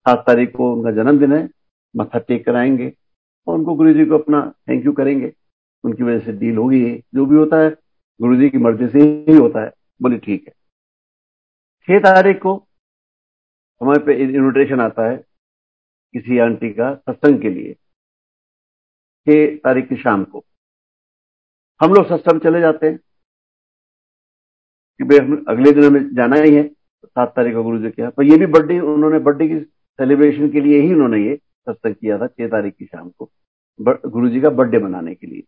सात 0.00 0.24
तारीख 0.26 0.56
को 0.56 0.74
उनका 0.74 0.90
जन्मदिन 0.90 1.32
है, 1.32 1.48
मत्था 1.96 2.18
टेक 2.18 2.46
कराएँगे 2.46 2.92
और 3.46 3.58
उनको 3.58 3.74
गुरु 3.74 3.92
जी 3.92 4.04
को 4.04 4.18
अपना 4.18 4.54
थैंक 4.68 4.86
यू 4.86 4.92
करेंगे। 4.92 5.32
उनकी 5.84 6.02
वजह 6.02 6.20
से 6.20 6.32
डील 6.32 6.56
होगी 6.56 7.04
जो 7.14 7.26
भी 7.26 7.36
होता 7.36 7.56
है 7.56 7.70
गुरु 8.20 8.36
जी 8.36 8.50
की 8.50 8.58
मर्ज़ी 8.58 8.88
से 8.88 8.98
ही 9.28 9.36
होता 9.36 9.64
है। 9.64 9.72
बोले, 10.02 10.18
ठीक 10.18 10.48
है। 10.48 10.52
छह 11.82 11.98
तारीख 11.98 12.42
को 12.42 12.66
हमारे 13.82 14.04
पे 14.04 14.14
इन्विटेशन 14.14 14.80
आता 14.80 15.10
है 15.10 15.16
किसी 16.12 16.38
आंटी 16.38 16.70
का 16.70 16.94
सत्संग 16.94 17.42
के 17.42 17.50
लिए। 17.50 17.74
छह 19.28 19.56
तारीख 19.56 19.88
की 19.88 19.96
शाम 19.96 20.24
को। 20.24 20.44
हम 21.82 21.94
लोग 21.94 22.08
सत्संग 22.08 22.40
चले 22.40 22.60
जाते 22.60 22.86
हैं 22.86 22.96
कि 24.98 25.04
भाई, 25.04 25.18
हम 25.18 25.44
अगले 25.48 25.72
दिन 25.72 25.84
हमें 25.84 26.14
जाना 26.14 26.36
ही 26.36 26.54
है। 26.54 26.68
सात 27.06 27.32
तारीख 27.36 27.54
को 27.54 27.62
गुरु 27.62 27.78
जी 27.78 27.90
के 27.90 28.02
यहाँ। 28.02 28.12
पर 28.12 28.22
ये 28.22 28.38
भी 28.38 28.46
बर्थडे 28.46 28.80
उन्होंने 28.80 29.18
बर्थडे 29.18 29.48
की 29.48 29.54
सेलिब्रेशन 30.00 30.50
के 30.50 30.60
लिए 30.60 30.80
ही 30.80 30.92
उन्होंने 30.94 31.18
ये 31.18 31.36
सत्संग 31.36 31.94
किया 31.94 32.18
था, 32.18 32.26
छह 32.26 32.48
तारीख 32.48 32.74
की 32.74 32.84
शाम 32.86 33.08
को 33.10 33.30
गुरु 33.80 34.28
जी 34.28 34.40
का 34.40 34.50
बर्थडे 34.50 34.78
मनाने 34.78 35.14
के 35.14 35.26
लिए। 35.26 35.42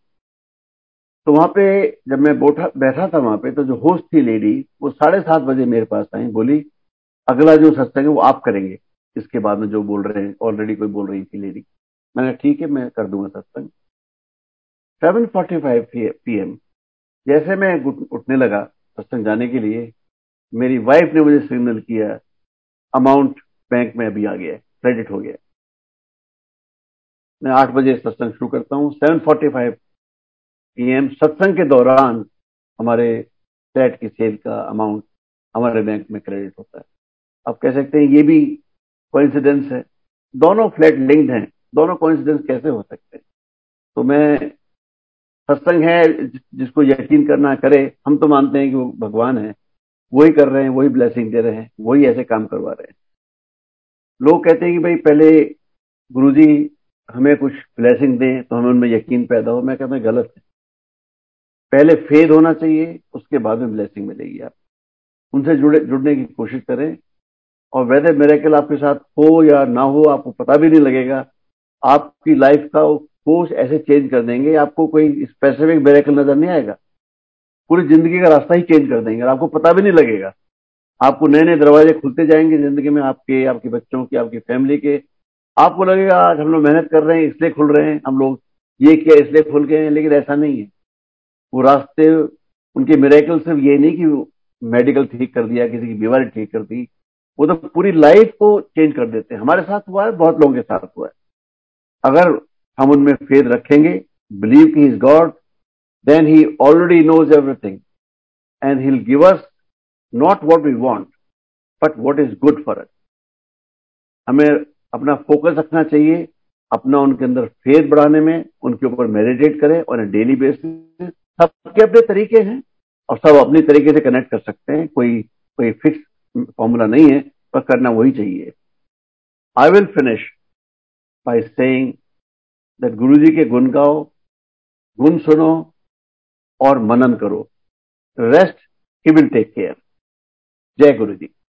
तो 1.26 1.32
वहाँ 1.32 1.48
पे 1.54 1.64
जब 2.08 2.18
मैं 2.18 2.38
बोठा, 2.38 2.70
बैठा 2.76 3.06
था 3.08 3.18
वहाँ 3.18 3.36
पे 3.38 3.50
तो 3.52 3.64
जो 3.64 3.74
होस्ट 3.78 4.04
थी 4.14 4.20
लेडी, 4.20 4.54
वो 4.82 4.90
साढ़े 4.90 5.20
सात 5.20 5.42
बजे 5.42 5.64
मेरे 5.66 5.84
पास 5.86 6.06
आई, 6.16 6.26
बोली, 6.28 6.64
अगला 7.28 7.54
जो 7.56 7.70
सत्संग 7.74 8.02
है 8.02 8.08
वो 8.08 8.20
आप 8.20 8.42
करेंगे। 8.44 8.78
इसके 9.16 9.38
बाद 9.38 9.58
में 9.58 9.68
जो 9.68 9.82
बोल 9.82 10.02
रहे 10.02 10.24
हैं 10.24 10.34
ऑलरेडी 10.42 10.74
कोई 10.76 10.88
बोल 10.88 11.10
रही 11.10 11.22
थी 11.24 11.40
लेडी। 11.40 11.64
मैंने 12.16 12.32
ठीक 12.34 12.60
है, 12.60 12.66
मैं 12.66 12.88
कर 12.90 13.06
दूँगा 13.06 13.28
सत्संग। 13.30 13.68
Seven 15.02 15.26
forty 15.26 15.58
five 15.60 15.86
P 15.94 16.38
M 16.38 16.56
जैसे 17.26 17.56
मैं 17.56 17.74
उठने 17.84 18.36
लगा 18.36 18.64
सत्संग 18.64 19.24
जाने 19.24 19.48
के 19.48 19.60
लिए, 19.60 19.92
मेरी 20.52 20.78
वाइफ 20.80 21.14
ने 21.14 21.20
मुझे 21.20 21.38
सिग्नल 21.40 21.80
किया 21.80 22.18
अमाउंट 22.94 23.40
बैंक 23.72 23.96
में 23.96 24.06
अभी 24.06 24.24
आ 24.24 24.34
गया 24.34 24.56
क्रेडिट 24.56 25.10
हो 25.10 25.18
गया 25.18 25.36
मैं 27.42 27.52
आठ 27.52 27.70
बजे 27.70 27.96
सत्संग 27.96 28.32
शुरू 28.32 28.48
करता 28.48 28.76
हूँ। 28.76 28.92
सेवन 28.92 29.18
फोर्टी 29.18 29.48
फाइव 29.48 29.72
पीएम 30.78 31.08
सत्संग 31.08 31.56
के 31.56 31.64
दौरान 31.68 32.24
हमारे 32.78 33.06
फ्लैट 33.74 34.00
की 34.00 34.08
सेल 34.08 34.36
का 34.36 34.60
अमाउंट 34.60 35.04
हमारे 35.54 35.82
बैंक 35.82 36.06
में 36.10 36.20
क्रेडिट 36.20 36.52
होता 36.58 36.78
है। 36.78 36.84
आप 37.46 37.58
कह 37.58 37.72
सकते 37.72 37.98
हैं 37.98 38.06
ये 38.06 38.22
भी 38.22 38.44
कोइंसिडेंस 39.14 39.72
है। 39.72 39.82
दोनों 40.34 40.68
फ्लैट 40.68 40.94
लिंक्ड 40.94 41.30
हैं। 41.30 41.46
दोनों 41.74 41.96
कोइंसिडेंस 41.96 42.40
कैसे 42.46 42.68
हो 42.68 42.82
सकते 42.82 43.16
हैं? 43.16 43.24
तो 43.96 44.02
मैं 44.02 44.38
सत्संग 45.48 45.84
है 45.84 46.26
जिसको 46.28 46.82
यकीन 46.82 47.26
करना 47.26 47.54
करे, 47.54 47.80
हम 48.06 48.16
तो 48.16 48.28
मानते 48.28 48.58
हैं 48.58 48.68
कि 48.70 48.76
वो 48.76 48.92
भगवान 48.98 49.38
है। 49.38 49.54
वही 50.12 50.30
कर 50.32 50.48
रहे 50.48 50.62
हैं, 50.62 50.70
वही 50.70 50.88
ब्लेसिंग 50.88 51.32
दे 51.32 51.40
रहे 51.40 51.56
हैं, 51.56 51.70
वही 51.80 52.06
ऐसे 52.06 52.24
काम 52.24 52.46
करवा 52.46 52.72
रहे 52.72 52.86
हैं। 52.90 52.96
लोग 54.22 54.44
कहते 54.44 54.64
हैं 54.64 54.74
कि 54.74 54.78
भाई 54.78 54.96
पहले 54.96 55.42
गुरुजी 56.10 56.70
हमें 57.08 57.36
कुछ 57.36 57.52
ब्लेसिंग 57.80 58.18
दें 58.18 58.42
तो 58.42 58.56
हमें 58.56 58.68
उनमें 58.70 58.88
यकीन 58.88 59.24
पैदा 59.26 59.50
हो। 59.50 59.62
मैं 59.62 59.76
कहता 59.76 59.94
हूँ, 59.94 60.02
गलत 60.02 60.32
है। 60.36 60.42
पहले 61.72 61.94
फेद 62.02 62.30
होना 62.30 62.52
चाहिए, 62.52 62.98
उसके 63.14 63.38
बाद 63.38 63.58
में 63.58 63.72
ब्लेसिंग 63.72 64.06
मिलेगी 64.06 64.38
आप 64.40 64.52
उनसे 65.34 65.56
जुड़े, 65.56 65.78
जुड़ने 65.80 66.14
की 66.16 66.24
कोशिश 66.24 66.62
करें। 66.68 66.96
और 67.72 67.84
वैसे 67.86 68.12
मेरेकल 68.12 68.54
आपके 68.54 68.76
साथ 68.76 68.94
हो 69.18 69.42
या 69.44 69.64
ना 69.64 69.82
हो, 69.82 70.02
आपको 70.04 70.30
पता 70.30 70.56
भी 70.56 70.68
नहीं 70.70 70.80
लगेगा। 70.80 71.24
आपकी 71.82 72.34
लाइफ 72.34 72.68
का 72.76 72.82
कोर्स 72.96 73.52
ऐसे 73.52 73.78
चेंज 73.78 74.10
कर 74.10 74.22
देंगे, 74.22 74.54
आपको 74.56 74.86
कोई 74.86 75.24
स्पेसिफिक 75.24 75.82
मेरेकल 75.84 76.18
नज़र 76.18 76.34
नहीं 76.34 76.50
आएगा। 76.50 76.76
पूरी 77.70 77.86
ज़िंदगी 77.88 78.20
का 78.20 78.28
रास्ता 78.28 78.54
ही 78.54 78.62
चेंज 78.62 78.88
कर 78.88 79.04
देंगे 79.04 79.22
आपको 79.24 79.46
पता 79.48 79.72
भी 79.72 79.82
नहीं 79.82 79.92
लगेगा। 79.92 80.32
आपको 81.02 81.26
नए 81.26 81.42
नए 81.42 81.56
दरवाजे 81.56 81.92
खुलते 81.92 82.26
जाएँगे 82.26 82.58
ज़िंदगी 82.58 82.88
में 82.88 83.02
आपके 83.02 83.44
आपके 83.44 83.68
बच्चों 83.68 84.04
के, 84.04 84.16
आपकी 84.16 84.38
फैमिली 84.38 84.78
के। 84.78 85.02
आपको 85.58 85.84
लगेगा, 85.84 86.16
आज 86.16 86.40
हम 86.40 86.48
लोग 86.48 86.64
मेहनत 86.64 86.88
कर 86.92 87.02
रहे 87.02 87.18
हैं, 87.18 87.28
इसलिए 87.28 87.50
खुल 87.50 87.76
रहे 87.76 87.92
हैं, 87.92 88.00
हम 88.06 88.18
लोग 88.18 88.40
ये 88.80 88.96
किया, 88.96 89.26
इसलिए 89.26 89.42
खुल 89.42 89.64
गए 89.64 89.84
हैं। 89.84 89.90
लेकिन 89.90 90.12
ऐसा 90.12 90.34
नहीं 90.34 90.60
है। 90.60 90.68
वो 91.54 91.60
रास्ते, 91.60 92.16
उनके 92.76 92.96
मेरेकल 92.96 93.38
सिर्फ़ 93.38 93.60
ये 93.60 93.78
नहीं 93.78 93.96
कि 93.96 94.32
मेडिकल 94.62 95.06
ठीक 95.06 95.34
कर 95.34 95.46
दिया, 95.46 95.68
किसी 95.68 95.86
की 95.86 95.94
बीमारी 95.94 96.24
ठीक 96.24 96.52
कर 96.52 96.62
दी। 96.62 96.88
वो 97.38 97.46
तो 97.46 97.54
पूरी 97.54 97.92
लाइफ 97.92 98.32
को 98.38 98.60
चेंज 98.60 98.94
कर 98.96 99.06
देते 99.06 99.34
हैं। 99.34 99.42
हमारे 99.42 99.62
साथ 99.62 99.80
हुआ 99.88 100.04
है, 100.04 100.12
बहुत 100.12 100.40
लोगों 100.40 100.54
के 100.54 100.62
साथ 100.62 100.86
हुआ 100.98 101.06
है। 101.06 101.12
अगर 102.04 102.40
हम 102.78 102.90
उनमें 102.90 103.14
फेद 103.14 103.48
रखेंगे 103.48 104.04
बिलीव 104.32 104.66
की 104.66 104.86
is 104.86 104.98
God 104.98 105.32
then 106.06 106.26
he 106.26 106.56
already 106.60 107.04
knows 107.04 107.32
everything 107.32 107.78
and 108.64 108.80
he 108.80 108.98
give 108.98 109.22
us 109.22 109.48
not 110.14 110.44
what 110.44 110.60
we 110.60 110.74
want 110.80 111.08
but 111.82 111.98
what 111.98 112.18
is 112.20 112.34
good 112.38 112.64
for 112.64 112.78
us 112.78 112.88
हमें 114.28 114.48
अपना 114.94 115.14
फोकस 115.28 115.58
रखना 115.58 115.82
चाहिए, 115.82 116.28
अपना 116.72 116.98
उनके 116.98 117.24
अंदर 117.24 117.46
फेद 117.46 117.88
बढ़ाने 117.90 118.20
में, 118.20 118.44
उनके 118.62 118.86
ऊपर 118.86 119.06
मेडिटेट 119.06 119.60
करें 119.60 119.80
और 119.82 120.04
डेली 120.10 120.36
बेसिस 120.36 121.08
सबके 121.40 121.82
अपने 121.82 122.00
तरीके 122.06 122.40
हैं 122.40 122.62
और 123.08 123.18
सब 123.18 123.36
अपने 123.36 123.60
तरीके 123.62 123.92
से 123.92 124.00
कनेक्ट 124.00 124.30
कर 124.30 124.38
सकते 124.38 124.72
हैं। 124.72 124.86
कोई 124.88 125.22
कोई 125.58 125.72
फिक्स 125.72 125.98
फॉर्मूला 126.56 126.86
नहीं 126.86 127.10
है, 127.10 127.20
पर 127.54 127.60
करना 127.60 127.90
वही 127.90 128.10
चाहिए। 128.10 128.52
I 129.56 129.70
will 129.70 129.86
finish 129.94 130.28
by 131.26 131.42
saying 131.42 131.92
that 132.80 132.94
Guru 132.94 133.16
ji 133.16 133.34
के 133.36 133.44
गुण 133.44 133.70
गाओ, 133.70 134.02
गुण 134.98 135.18
सुनो 135.18 135.52
और 136.60 136.78
मनन 136.80 137.14
करो। 137.14 137.48
Rest 138.18 138.56
he 139.06 139.14
will 139.14 139.28
take 139.28 139.52
care 139.54 139.74
जय 140.78 140.92
गुरु 140.92 141.14
जी 141.14 141.34